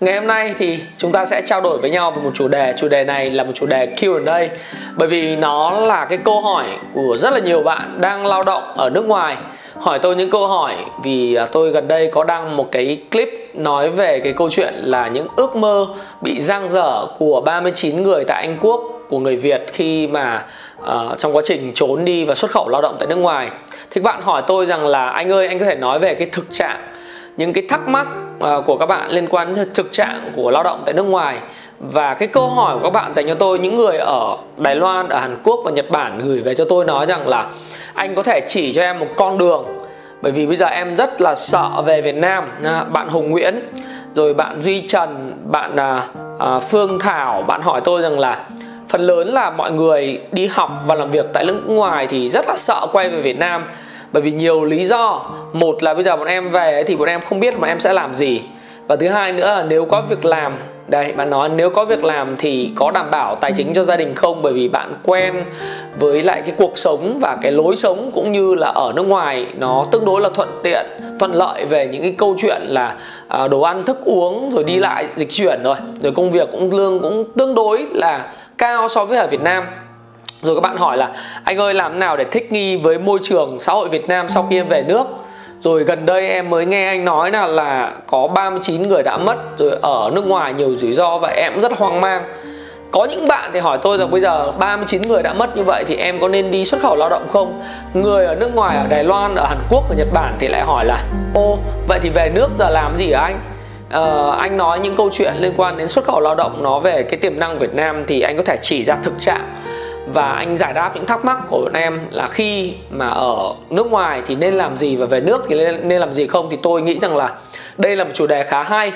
Ngày 0.00 0.14
hôm 0.14 0.26
nay 0.26 0.54
thì 0.58 0.78
chúng 0.96 1.12
ta 1.12 1.26
sẽ 1.26 1.42
trao 1.44 1.60
đổi 1.60 1.78
với 1.78 1.90
nhau 1.90 2.10
về 2.10 2.22
một 2.22 2.30
chủ 2.34 2.48
đề. 2.48 2.74
Chủ 2.76 2.88
đề 2.88 3.04
này 3.04 3.30
là 3.30 3.44
một 3.44 3.52
chủ 3.54 3.66
đề 3.66 3.86
Q&A 3.96 4.48
Bởi 4.96 5.08
vì 5.08 5.36
nó 5.36 5.70
là 5.70 6.04
cái 6.04 6.18
câu 6.18 6.40
hỏi 6.40 6.66
của 6.94 7.16
rất 7.18 7.32
là 7.32 7.38
nhiều 7.38 7.62
bạn 7.62 8.00
đang 8.00 8.26
lao 8.26 8.42
động 8.42 8.62
ở 8.76 8.90
nước 8.90 9.04
ngoài. 9.04 9.36
Hỏi 9.74 9.98
tôi 9.98 10.16
những 10.16 10.30
câu 10.30 10.46
hỏi 10.46 10.74
vì 11.04 11.34
à, 11.34 11.46
tôi 11.52 11.70
gần 11.70 11.88
đây 11.88 12.10
có 12.12 12.24
đăng 12.24 12.56
một 12.56 12.72
cái 12.72 13.02
clip 13.10 13.50
nói 13.54 13.90
về 13.90 14.20
cái 14.20 14.32
câu 14.32 14.50
chuyện 14.50 14.74
là 14.74 15.08
những 15.08 15.26
ước 15.36 15.56
mơ 15.56 15.86
bị 16.20 16.40
giang 16.40 16.70
dở 16.70 17.06
của 17.18 17.40
39 17.40 18.02
người 18.02 18.24
tại 18.24 18.46
Anh 18.46 18.58
Quốc 18.60 18.80
của 19.08 19.18
người 19.18 19.36
Việt 19.36 19.64
khi 19.72 20.06
mà 20.06 20.44
uh, 20.82 21.18
trong 21.18 21.36
quá 21.36 21.42
trình 21.44 21.72
trốn 21.74 22.04
đi 22.04 22.24
và 22.24 22.34
xuất 22.34 22.50
khẩu 22.50 22.68
lao 22.68 22.82
động 22.82 22.96
tại 22.98 23.06
nước 23.06 23.16
ngoài. 23.16 23.50
Thì 23.90 24.00
các 24.00 24.04
bạn 24.04 24.22
hỏi 24.22 24.42
tôi 24.46 24.66
rằng 24.66 24.86
là 24.86 25.08
anh 25.08 25.32
ơi 25.32 25.46
anh 25.46 25.58
có 25.58 25.64
thể 25.64 25.74
nói 25.74 25.98
về 25.98 26.14
cái 26.14 26.28
thực 26.32 26.52
trạng 26.52 26.80
những 27.36 27.52
cái 27.52 27.64
thắc 27.68 27.88
mắc 27.88 28.06
À, 28.40 28.56
của 28.66 28.76
các 28.76 28.86
bạn 28.86 29.10
liên 29.10 29.26
quan 29.30 29.54
đến 29.54 29.68
thực 29.74 29.92
trạng 29.92 30.32
của 30.36 30.50
lao 30.50 30.62
động 30.62 30.82
tại 30.86 30.94
nước 30.94 31.02
ngoài. 31.02 31.38
Và 31.78 32.14
cái 32.14 32.28
câu 32.28 32.48
hỏi 32.48 32.76
của 32.76 32.82
các 32.82 32.90
bạn 32.90 33.14
dành 33.14 33.28
cho 33.28 33.34
tôi 33.34 33.58
những 33.58 33.76
người 33.76 33.98
ở 33.98 34.36
Đài 34.56 34.76
Loan, 34.76 35.08
ở 35.08 35.18
Hàn 35.18 35.36
Quốc 35.44 35.60
và 35.64 35.70
Nhật 35.70 35.90
Bản 35.90 36.20
gửi 36.24 36.40
về 36.40 36.54
cho 36.54 36.64
tôi 36.64 36.84
nói 36.84 37.06
rằng 37.06 37.28
là 37.28 37.46
anh 37.94 38.14
có 38.14 38.22
thể 38.22 38.40
chỉ 38.48 38.72
cho 38.72 38.82
em 38.82 38.98
một 38.98 39.06
con 39.16 39.38
đường. 39.38 39.64
Bởi 40.22 40.32
vì 40.32 40.46
bây 40.46 40.56
giờ 40.56 40.66
em 40.66 40.96
rất 40.96 41.20
là 41.20 41.34
sợ 41.34 41.82
về 41.86 42.00
Việt 42.00 42.16
Nam 42.16 42.44
bạn 42.92 43.08
Hùng 43.08 43.30
Nguyễn 43.30 43.60
rồi 44.14 44.34
bạn 44.34 44.62
Duy 44.62 44.80
Trần 44.88 45.32
bạn 45.52 45.76
à, 45.76 46.02
à, 46.38 46.58
Phương 46.58 46.98
Thảo 46.98 47.42
bạn 47.42 47.62
hỏi 47.62 47.80
tôi 47.84 48.02
rằng 48.02 48.18
là 48.18 48.44
phần 48.88 49.00
lớn 49.00 49.28
là 49.28 49.50
mọi 49.50 49.72
người 49.72 50.20
đi 50.32 50.46
học 50.46 50.70
và 50.86 50.94
làm 50.94 51.10
việc 51.10 51.26
tại 51.32 51.44
nước 51.44 51.62
ngoài 51.66 52.06
thì 52.06 52.28
rất 52.28 52.44
là 52.48 52.54
sợ 52.56 52.86
quay 52.92 53.08
về 53.08 53.20
Việt 53.20 53.38
Nam 53.38 53.64
bởi 54.12 54.22
vì 54.22 54.30
nhiều 54.30 54.64
lý 54.64 54.84
do. 54.84 55.20
Một 55.52 55.82
là 55.82 55.94
bây 55.94 56.04
giờ 56.04 56.16
bọn 56.16 56.26
em 56.26 56.50
về 56.50 56.84
thì 56.86 56.96
bọn 56.96 57.08
em 57.08 57.20
không 57.20 57.40
biết 57.40 57.60
bọn 57.60 57.68
em 57.68 57.80
sẽ 57.80 57.92
làm 57.92 58.14
gì. 58.14 58.42
Và 58.86 58.96
thứ 58.96 59.08
hai 59.08 59.32
nữa 59.32 59.46
là 59.46 59.64
nếu 59.68 59.84
có 59.84 60.02
việc 60.08 60.24
làm 60.24 60.56
đây 60.88 61.12
bạn 61.12 61.30
nói 61.30 61.48
nếu 61.56 61.70
có 61.70 61.84
việc 61.84 62.04
làm 62.04 62.36
thì 62.38 62.70
có 62.76 62.90
đảm 62.90 63.10
bảo 63.10 63.34
tài 63.34 63.52
chính 63.52 63.74
cho 63.74 63.84
gia 63.84 63.96
đình 63.96 64.14
không? 64.14 64.42
Bởi 64.42 64.52
vì 64.52 64.68
bạn 64.68 64.94
quen 65.02 65.44
với 65.98 66.22
lại 66.22 66.42
cái 66.42 66.54
cuộc 66.58 66.78
sống 66.78 67.18
và 67.20 67.36
cái 67.42 67.52
lối 67.52 67.76
sống 67.76 68.10
cũng 68.14 68.32
như 68.32 68.54
là 68.54 68.68
ở 68.68 68.92
nước 68.96 69.02
ngoài 69.02 69.46
nó 69.58 69.86
tương 69.90 70.04
đối 70.04 70.20
là 70.20 70.28
thuận 70.28 70.48
tiện 70.62 70.86
thuận 71.20 71.34
lợi 71.34 71.64
về 71.64 71.88
những 71.88 72.02
cái 72.02 72.14
câu 72.18 72.36
chuyện 72.38 72.62
là 72.66 72.96
à, 73.28 73.48
đồ 73.48 73.60
ăn 73.60 73.84
thức 73.84 73.98
uống 74.04 74.50
rồi 74.50 74.64
đi 74.64 74.76
lại 74.76 75.06
dịch 75.16 75.30
chuyển 75.30 75.62
rồi. 75.62 75.76
Rồi 76.02 76.12
công 76.16 76.30
việc 76.30 76.48
cũng 76.52 76.76
lương 76.76 77.00
cũng 77.00 77.24
tương 77.36 77.54
đối 77.54 77.86
là 77.90 78.32
cao 78.58 78.88
so 78.88 79.04
với 79.04 79.18
ở 79.18 79.26
Việt 79.26 79.40
Nam 79.40 79.64
rồi 80.42 80.54
các 80.54 80.60
bạn 80.60 80.76
hỏi 80.76 80.96
là 80.96 81.10
anh 81.44 81.58
ơi 81.58 81.74
làm 81.74 81.98
nào 81.98 82.16
để 82.16 82.24
thích 82.24 82.52
nghi 82.52 82.76
với 82.76 82.98
môi 82.98 83.18
trường 83.22 83.58
xã 83.58 83.72
hội 83.72 83.88
Việt 83.88 84.08
Nam 84.08 84.28
sau 84.28 84.46
khi 84.50 84.56
em 84.56 84.68
về 84.68 84.82
nước? 84.82 85.06
Rồi 85.60 85.84
gần 85.84 86.06
đây 86.06 86.28
em 86.28 86.50
mới 86.50 86.66
nghe 86.66 86.88
anh 86.88 87.04
nói 87.04 87.30
là 87.30 87.46
là 87.46 87.92
có 88.06 88.28
39 88.28 88.88
người 88.88 89.02
đã 89.02 89.16
mất 89.16 89.58
rồi 89.58 89.78
ở 89.82 90.10
nước 90.14 90.26
ngoài 90.26 90.54
nhiều 90.54 90.74
rủi 90.74 90.92
ro 90.92 91.18
và 91.18 91.28
em 91.28 91.60
rất 91.60 91.72
hoang 91.72 92.00
mang. 92.00 92.24
Có 92.90 93.04
những 93.04 93.28
bạn 93.28 93.50
thì 93.54 93.60
hỏi 93.60 93.78
tôi 93.82 93.98
rằng 93.98 94.10
bây 94.10 94.20
giờ 94.20 94.52
39 94.58 95.02
người 95.02 95.22
đã 95.22 95.32
mất 95.32 95.56
như 95.56 95.62
vậy 95.62 95.84
thì 95.88 95.96
em 95.96 96.20
có 96.20 96.28
nên 96.28 96.50
đi 96.50 96.64
xuất 96.64 96.80
khẩu 96.80 96.96
lao 96.96 97.08
động 97.08 97.26
không? 97.32 97.62
Người 97.94 98.24
ở 98.24 98.34
nước 98.34 98.54
ngoài 98.54 98.76
ở 98.76 98.86
Đài 98.86 99.04
Loan 99.04 99.34
ở 99.34 99.46
Hàn 99.46 99.58
Quốc 99.70 99.88
ở 99.88 99.94
Nhật 99.98 100.08
Bản 100.12 100.36
thì 100.38 100.48
lại 100.48 100.62
hỏi 100.62 100.84
là 100.84 101.04
ô 101.34 101.58
vậy 101.88 101.98
thì 102.02 102.10
về 102.10 102.30
nước 102.34 102.48
giờ 102.58 102.70
làm 102.70 102.94
gì 102.94 103.12
hả 103.12 103.20
anh? 103.20 103.40
Ờ, 103.90 104.36
anh 104.38 104.56
nói 104.56 104.78
những 104.78 104.96
câu 104.96 105.10
chuyện 105.12 105.32
liên 105.38 105.52
quan 105.56 105.76
đến 105.76 105.88
xuất 105.88 106.04
khẩu 106.04 106.20
lao 106.20 106.34
động 106.34 106.62
nó 106.62 106.78
về 106.78 107.02
cái 107.02 107.20
tiềm 107.20 107.38
năng 107.38 107.58
Việt 107.58 107.74
Nam 107.74 108.04
thì 108.06 108.20
anh 108.20 108.36
có 108.36 108.42
thể 108.42 108.56
chỉ 108.62 108.84
ra 108.84 108.96
thực 109.02 109.14
trạng 109.18 109.40
và 110.12 110.32
anh 110.32 110.56
giải 110.56 110.72
đáp 110.72 110.92
những 110.94 111.06
thắc 111.06 111.24
mắc 111.24 111.38
của 111.50 111.60
bọn 111.64 111.72
em 111.72 112.00
là 112.10 112.28
khi 112.28 112.74
mà 112.90 113.08
ở 113.08 113.54
nước 113.70 113.90
ngoài 113.90 114.22
thì 114.26 114.34
nên 114.34 114.54
làm 114.54 114.76
gì 114.76 114.96
và 114.96 115.06
về 115.06 115.20
nước 115.20 115.44
thì 115.48 115.54
nên, 115.54 115.88
nên 115.88 116.00
làm 116.00 116.12
gì 116.12 116.26
không? 116.26 116.48
Thì 116.50 116.58
tôi 116.62 116.82
nghĩ 116.82 116.98
rằng 116.98 117.16
là 117.16 117.34
đây 117.76 117.96
là 117.96 118.04
một 118.04 118.10
chủ 118.14 118.26
đề 118.26 118.44
khá 118.44 118.62
hay. 118.62 118.92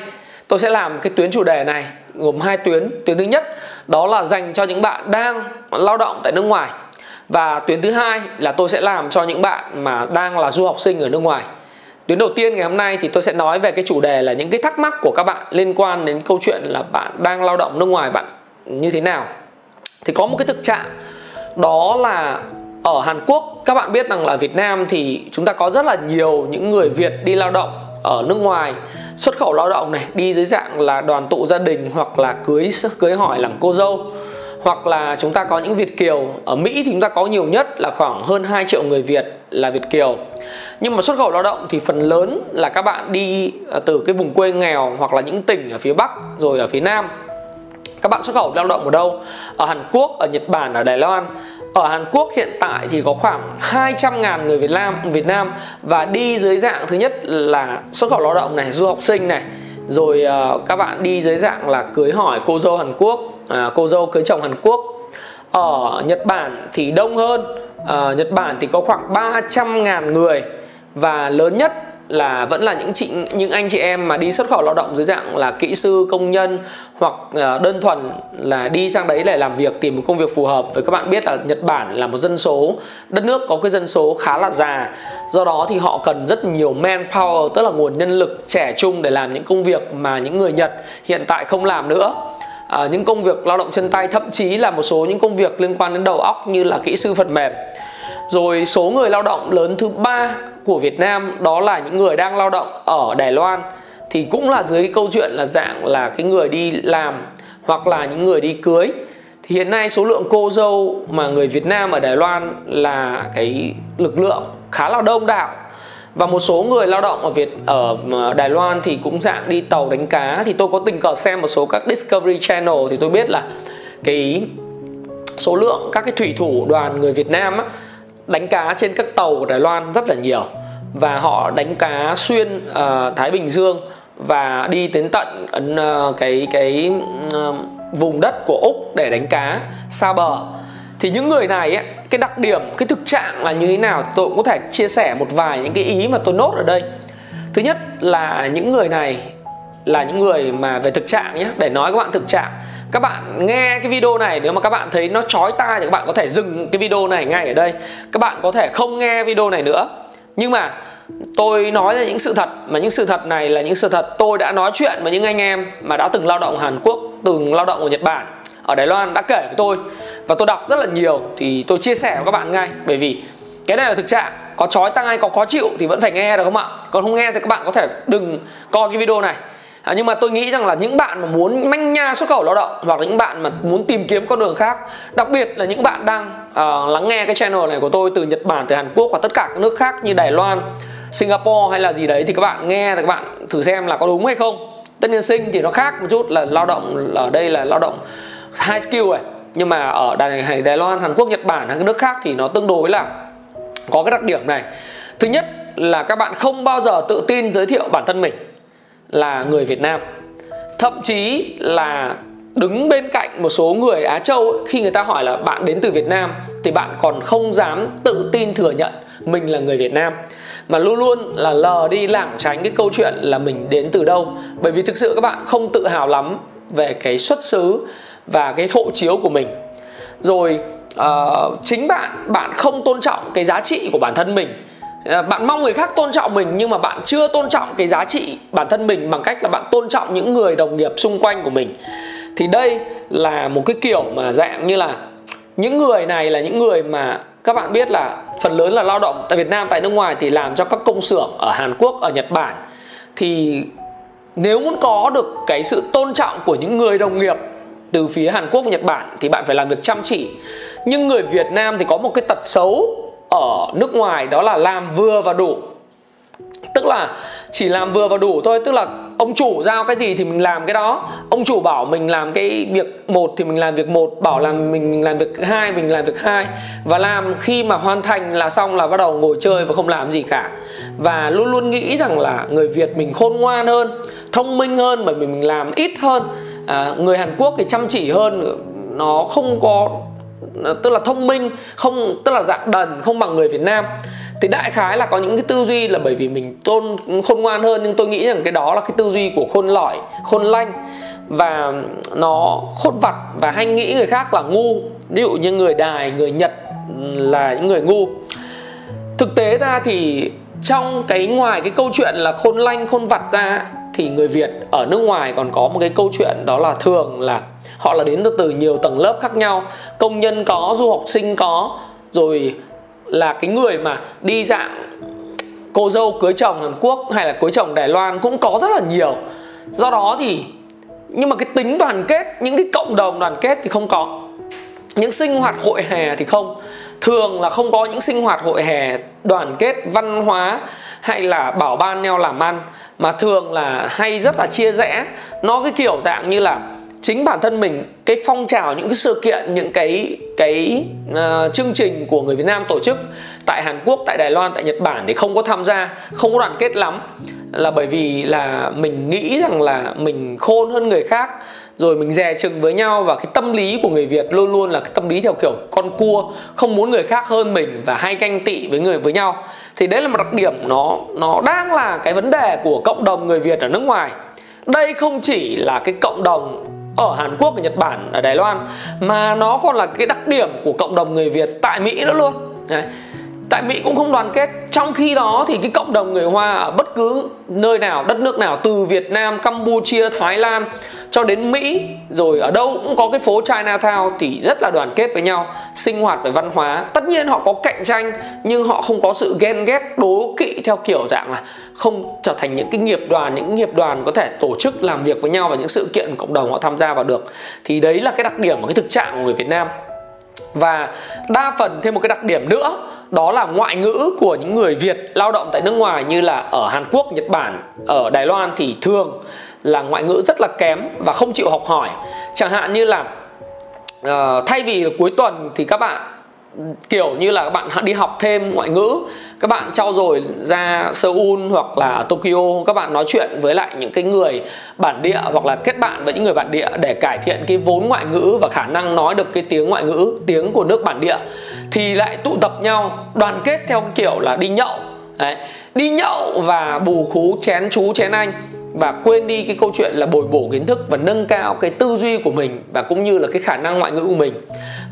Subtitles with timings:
[0.48, 1.84] Tôi sẽ làm cái tuyến chủ đề này
[2.14, 2.90] gồm hai tuyến.
[3.06, 3.44] Tuyến thứ nhất
[3.86, 6.70] đó là dành cho những bạn đang lao động tại nước ngoài.
[7.28, 10.66] Và tuyến thứ hai là tôi sẽ làm cho những bạn mà đang là du
[10.66, 11.42] học sinh ở nước ngoài.
[12.06, 14.32] Tuyến đầu tiên ngày hôm nay thì tôi sẽ nói về cái chủ đề là
[14.32, 17.44] những cái thắc mắc của các bạn liên quan đến câu chuyện là bạn đang
[17.44, 18.24] lao động nước ngoài bạn
[18.66, 19.26] như thế nào
[20.04, 20.90] thì có một cái thực trạng,
[21.56, 22.42] đó là
[22.82, 25.84] ở Hàn Quốc, các bạn biết rằng là Việt Nam thì chúng ta có rất
[25.84, 27.70] là nhiều những người Việt đi lao động
[28.02, 28.74] ở nước ngoài,
[29.16, 32.32] xuất khẩu lao động này, đi dưới dạng là đoàn tụ gia đình hoặc là
[32.32, 34.06] cưới cưới hỏi làm cô dâu.
[34.62, 37.44] Hoặc là chúng ta có những Việt kiều, ở Mỹ thì chúng ta có nhiều
[37.44, 40.16] nhất là khoảng hơn 2 triệu người Việt là Việt kiều.
[40.80, 44.02] Nhưng mà xuất khẩu lao động thì phần lớn là các bạn đi à, từ
[44.06, 47.08] cái vùng quê nghèo hoặc là những tỉnh ở phía Bắc, rồi ở phía Nam
[48.02, 49.20] các bạn xuất khẩu lao động ở đâu?
[49.56, 51.26] Ở Hàn Quốc ở Nhật Bản ở Đài Loan.
[51.74, 55.52] Ở Hàn Quốc hiện tại thì có khoảng 200.000 người Việt Nam Việt Nam
[55.82, 59.28] và đi dưới dạng thứ nhất là xuất khẩu lao động này du học sinh
[59.28, 59.42] này.
[59.88, 60.24] Rồi
[60.54, 63.88] uh, các bạn đi dưới dạng là cưới hỏi cô dâu Hàn Quốc uh, cô
[63.88, 64.80] dâu cưới chồng Hàn Quốc.
[65.52, 67.46] Ở Nhật Bản thì đông hơn.
[67.82, 70.42] Uh, Nhật Bản thì có khoảng 300.000 người
[70.94, 71.72] và lớn nhất
[72.12, 74.96] là vẫn là những chị những anh chị em mà đi xuất khẩu lao động
[74.96, 76.58] dưới dạng là kỹ sư công nhân
[76.98, 80.34] hoặc ờ, đơn thuần là đi sang đấy để làm việc tìm một công việc
[80.34, 80.66] phù hợp.
[80.74, 82.74] Với các bạn biết là Nhật Bản là một dân số
[83.08, 84.96] đất nước có cái dân số khá là già.
[85.32, 89.02] Do đó thì họ cần rất nhiều manpower tức là nguồn nhân lực trẻ trung
[89.02, 90.72] để làm những công việc mà những người Nhật
[91.04, 92.14] hiện tại không làm nữa.
[92.68, 95.36] À, những công việc lao động chân tay thậm chí là một số những công
[95.36, 97.52] việc liên quan đến đầu óc như là kỹ sư phần mềm
[98.32, 102.16] rồi số người lao động lớn thứ ba của Việt Nam đó là những người
[102.16, 103.62] đang lao động ở Đài Loan
[104.10, 107.26] thì cũng là dưới cái câu chuyện là dạng là cái người đi làm
[107.62, 108.92] hoặc là những người đi cưới.
[109.42, 113.30] Thì hiện nay số lượng cô dâu mà người Việt Nam ở Đài Loan là
[113.34, 115.50] cái lực lượng khá là đông đảo.
[116.14, 119.48] Và một số người lao động ở Việt ở ờ, Đài Loan thì cũng dạng
[119.48, 120.42] đi tàu đánh cá.
[120.46, 123.42] Thì tôi có tình cờ xem một số các Discovery Channel thì tôi biết là
[124.04, 124.42] cái
[125.36, 127.64] số lượng các cái thủy thủ đoàn người Việt Nam á,
[128.26, 130.44] đánh cá trên các tàu của Đài Loan rất là nhiều.
[130.94, 133.80] Và họ đánh cá xuyên uh, Thái Bình Dương
[134.16, 136.90] và đi đến tận uh, cái cái
[137.26, 137.56] uh,
[137.92, 139.60] vùng đất của Úc để đánh cá
[139.90, 140.38] xa bờ.
[141.00, 144.04] Thì những người này ấy, cái đặc điểm cái thực trạng là như thế nào
[144.16, 146.62] tôi cũng có thể chia sẻ một vài những cái ý mà tôi nốt ở
[146.62, 146.82] đây.
[147.54, 149.16] Thứ nhất là những người này
[149.84, 152.52] là những người mà về thực trạng nhé, để nói các bạn thực trạng.
[152.92, 155.86] Các bạn nghe cái video này, nếu mà các bạn thấy nó chói tai thì
[155.86, 157.72] các bạn có thể dừng cái video này ngay ở đây.
[158.12, 159.88] Các bạn có thể không nghe video này nữa.
[160.36, 160.74] Nhưng mà
[161.36, 164.14] tôi nói ra những sự thật, mà những sự thật này là những sự thật
[164.18, 166.98] tôi đã nói chuyện với những anh em mà đã từng lao động Hàn Quốc,
[167.24, 168.26] từng lao động ở Nhật Bản,
[168.62, 169.76] ở Đài Loan đã kể với tôi.
[170.28, 172.68] Và tôi đọc rất là nhiều thì tôi chia sẻ với các bạn ngay.
[172.86, 173.22] Bởi vì
[173.66, 176.36] cái này là thực trạng, có chói tai, có khó chịu thì vẫn phải nghe
[176.36, 176.66] được không ạ?
[176.90, 178.38] Còn không nghe thì các bạn có thể đừng
[178.70, 179.34] coi cái video này
[179.82, 182.42] à, nhưng mà tôi nghĩ rằng là những bạn mà muốn manh nha xuất khẩu
[182.42, 184.76] lao động hoặc là những bạn mà muốn tìm kiếm con đường khác
[185.16, 188.22] đặc biệt là những bạn đang uh, lắng nghe cái channel này của tôi từ
[188.22, 190.60] Nhật Bản từ Hàn Quốc và tất cả các nước khác như Đài Loan
[191.12, 193.96] Singapore hay là gì đấy thì các bạn nghe thì các bạn thử xem là
[193.96, 194.82] có đúng hay không.
[195.00, 197.78] Tất nhiên sinh thì nó khác một chút là lao động ở đây là lao
[197.78, 197.98] động
[198.68, 199.20] high skill này
[199.54, 202.34] nhưng mà ở Đài, Đài Loan Hàn Quốc Nhật Bản hay các nước khác thì
[202.34, 203.06] nó tương đối là
[203.90, 204.62] có cái đặc điểm này.
[205.18, 205.44] Thứ nhất
[205.76, 208.34] là các bạn không bao giờ tự tin giới thiệu bản thân mình
[209.12, 210.00] là người Việt Nam.
[210.78, 212.16] Thậm chí là
[212.54, 215.78] đứng bên cạnh một số người Á Châu khi người ta hỏi là bạn đến
[215.82, 218.92] từ Việt Nam thì bạn còn không dám tự tin thừa nhận
[219.24, 220.12] mình là người Việt Nam.
[220.68, 224.04] Mà luôn luôn là lờ đi lảng tránh cái câu chuyện là mình đến từ
[224.04, 224.32] đâu.
[224.62, 226.38] Bởi vì thực sự các bạn không tự hào lắm
[226.70, 227.86] về cái xuất xứ
[228.26, 229.48] và cái hộ chiếu của mình.
[230.20, 230.60] Rồi
[231.00, 234.48] uh, chính bạn bạn không tôn trọng cái giá trị của bản thân mình.
[235.04, 237.86] Ờ, bạn mong người khác tôn trọng mình nhưng mà bạn chưa tôn trọng cái
[237.86, 240.92] giá trị bản thân mình bằng cách là bạn tôn trọng những người đồng nghiệp
[240.96, 241.74] xung quanh của mình.
[242.36, 244.96] Thì đây là một cái kiểu mà dạng như là
[245.56, 248.98] những người này là những người mà các bạn biết là phần lớn là lao
[248.98, 251.74] động tại Việt Nam, tại nước ngoài thì làm cho các công xưởng ở Hàn
[251.78, 252.54] Quốc, ở Nhật Bản.
[253.16, 253.62] Thì
[254.36, 257.36] nếu muốn có được cái sự tôn trọng của những người đồng nghiệp
[257.92, 260.30] từ phía Hàn Quốc và Nhật Bản thì bạn phải làm việc chăm chỉ.
[260.86, 263.02] Nhưng người Việt Nam thì có một cái tật xấu
[263.32, 265.56] ở nước ngoài đó là làm vừa và đủ.
[266.74, 267.08] Tức là
[267.52, 268.86] chỉ làm vừa và đủ thôi tức là
[269.18, 271.08] ông chủ giao cái gì thì mình làm cái đó.
[271.30, 274.72] Ông chủ bảo mình làm cái việc một thì mình làm việc một bảo làm
[274.72, 276.46] mình làm việc hai mình làm việc hai.
[276.84, 279.88] Và làm khi mà hoàn thành là xong là bắt đầu ngồi chơi và không
[279.88, 280.50] làm gì cả.
[280.98, 283.90] Và luôn luôn nghĩ rằng là người việt mình khôn ngoan hơn
[284.32, 286.22] thông minh hơn bởi vì mình làm ít hơn.
[286.66, 288.58] À, người hàn quốc thì chăm chỉ hơn
[288.96, 289.90] nó không có
[290.82, 293.84] tức là thông minh, không, tức là dạng đần, không bằng người việt nam.
[294.40, 297.42] Thì đại khái là có những cái tư duy là bởi vì mình tôn, khôn
[297.42, 299.96] ngoan hơn, nhưng tôi nghĩ rằng cái đó là cái tư duy của khôn lỏi,
[300.24, 300.72] khôn lanh.
[301.28, 301.72] Và
[302.14, 304.80] nó khôn vặt và hay nghĩ người khác là ngu.
[305.08, 306.52] Ví dụ như người đài, người nhật
[307.14, 308.08] là những người ngu.
[309.18, 310.30] Thực tế ra thì
[310.62, 314.50] trong cái ngoài cái câu chuyện là khôn lanh, khôn vặt ra thì người việt
[314.70, 317.40] ở nước ngoài còn có một cái câu chuyện đó là thường là
[317.78, 319.62] họ là đến từ, nhiều tầng lớp khác nhau.
[319.98, 321.78] Công nhân có du học sinh có
[322.12, 322.54] rồi
[323.06, 324.92] là cái người mà đi dạng
[325.72, 328.70] cô dâu cưới chồng Hàn Quốc hay là cưới chồng Đài Loan cũng có rất
[328.70, 329.14] là nhiều.
[329.76, 330.44] Do đó thì
[331.08, 334.18] nhưng mà cái tính đoàn kết những cái cộng đồng đoàn kết thì không có.
[334.96, 336.54] Những sinh hoạt hội hè thì không
[337.02, 340.60] thường là không có những sinh hoạt hội hè đoàn kết văn hóa
[341.00, 342.60] hay là bảo ban nhau làm ăn
[342.98, 345.04] mà thường là hay rất là chia rẽ.
[345.42, 346.58] Nó cái kiểu dạng như là
[347.02, 351.54] chính bản thân mình cái phong trào những cái sự kiện những cái cái uh,
[351.54, 352.96] chương trình của người Việt Nam tổ chức
[353.46, 356.32] tại Hàn Quốc tại Đài Loan tại Nhật Bản thì không có tham gia không
[356.32, 357.00] có đoàn kết lắm.
[357.52, 361.30] Là bởi vì là mình nghĩ rằng là mình khôn hơn người khác
[361.78, 364.70] rồi mình dè chừng với nhau và cái tâm lý của người Việt luôn luôn
[364.70, 367.94] là cái tâm lý theo kiểu con cua không muốn người khác hơn mình và
[367.94, 369.44] hay ganh tị với người với nhau.
[369.76, 373.04] Thì đấy là một đặc điểm nó nó đang là cái vấn đề của cộng
[373.04, 374.10] đồng người Việt ở nước ngoài.
[374.66, 376.64] Đây không chỉ là cái cộng đồng
[376.96, 378.66] ở Hàn Quốc, ở Nhật Bản, ở Đài Loan
[379.00, 382.12] mà nó còn là cái đặc điểm của cộng đồng người Việt tại Mỹ nữa
[382.12, 382.32] luôn.
[382.68, 382.82] Đấy
[383.50, 384.50] tại Mỹ cũng không đoàn kết.
[384.70, 388.18] Trong khi đó thì cái cộng đồng người Hoa ở bất cứ nơi nào, đất
[388.18, 390.64] nước nào, từ Việt Nam, Campuchia, Thái Lan
[391.10, 391.80] cho đến Mỹ,
[392.10, 395.46] rồi ở đâu cũng có cái phố Chinatown thì rất là đoàn kết với nhau,
[395.74, 396.84] sinh hoạt về văn hóa.
[396.92, 398.12] Tất nhiên họ có cạnh tranh,
[398.44, 401.42] nhưng họ không có sự ghen ghét, đố kỵ theo kiểu dạng là
[401.74, 405.04] không trở thành những cái nghiệp đoàn, những nghiệp đoàn có thể tổ chức làm
[405.04, 407.32] việc với nhau và những sự kiện cộng đồng họ tham gia vào được.
[407.64, 409.68] Thì đấy là cái đặc điểm và cái thực trạng của người Việt Nam.
[410.54, 410.88] Và
[411.28, 412.76] đa phần thêm một cái đặc điểm nữa
[413.12, 416.38] đó là ngoại ngữ của những người Việt lao động tại nước ngoài như là
[416.50, 419.22] ở Hàn Quốc, Nhật Bản, ở Đài Loan thì thường
[419.62, 421.88] là ngoại ngữ rất là kém và không chịu học hỏi.
[422.34, 423.04] Chẳng hạn như là
[424.06, 426.11] uh, thay vì cuối tuần thì các bạn
[426.88, 428.98] kiểu như là các bạn đi học thêm ngoại ngữ,
[429.40, 433.74] các bạn trau dồi ra Seoul hoặc là Tokyo, các bạn nói chuyện với lại
[433.78, 434.42] những cái người
[434.78, 437.56] bản địa hoặc là kết bạn với những người bản địa để cải thiện cái
[437.56, 440.84] vốn ngoại ngữ và khả năng nói được cái tiếng ngoại ngữ, tiếng của nước
[440.84, 441.16] bản địa,
[441.70, 444.78] thì lại tụ tập nhau, đoàn kết theo cái kiểu là đi nhậu
[445.18, 445.36] Đấy.
[445.74, 448.32] đi nhậu và bù khú, chén chú, chén anh
[448.72, 451.70] và quên đi cái câu chuyện là bồi bổ kiến thức và nâng cao cái
[451.70, 454.34] tư duy của mình và cũng như là cái khả năng ngoại ngữ của mình.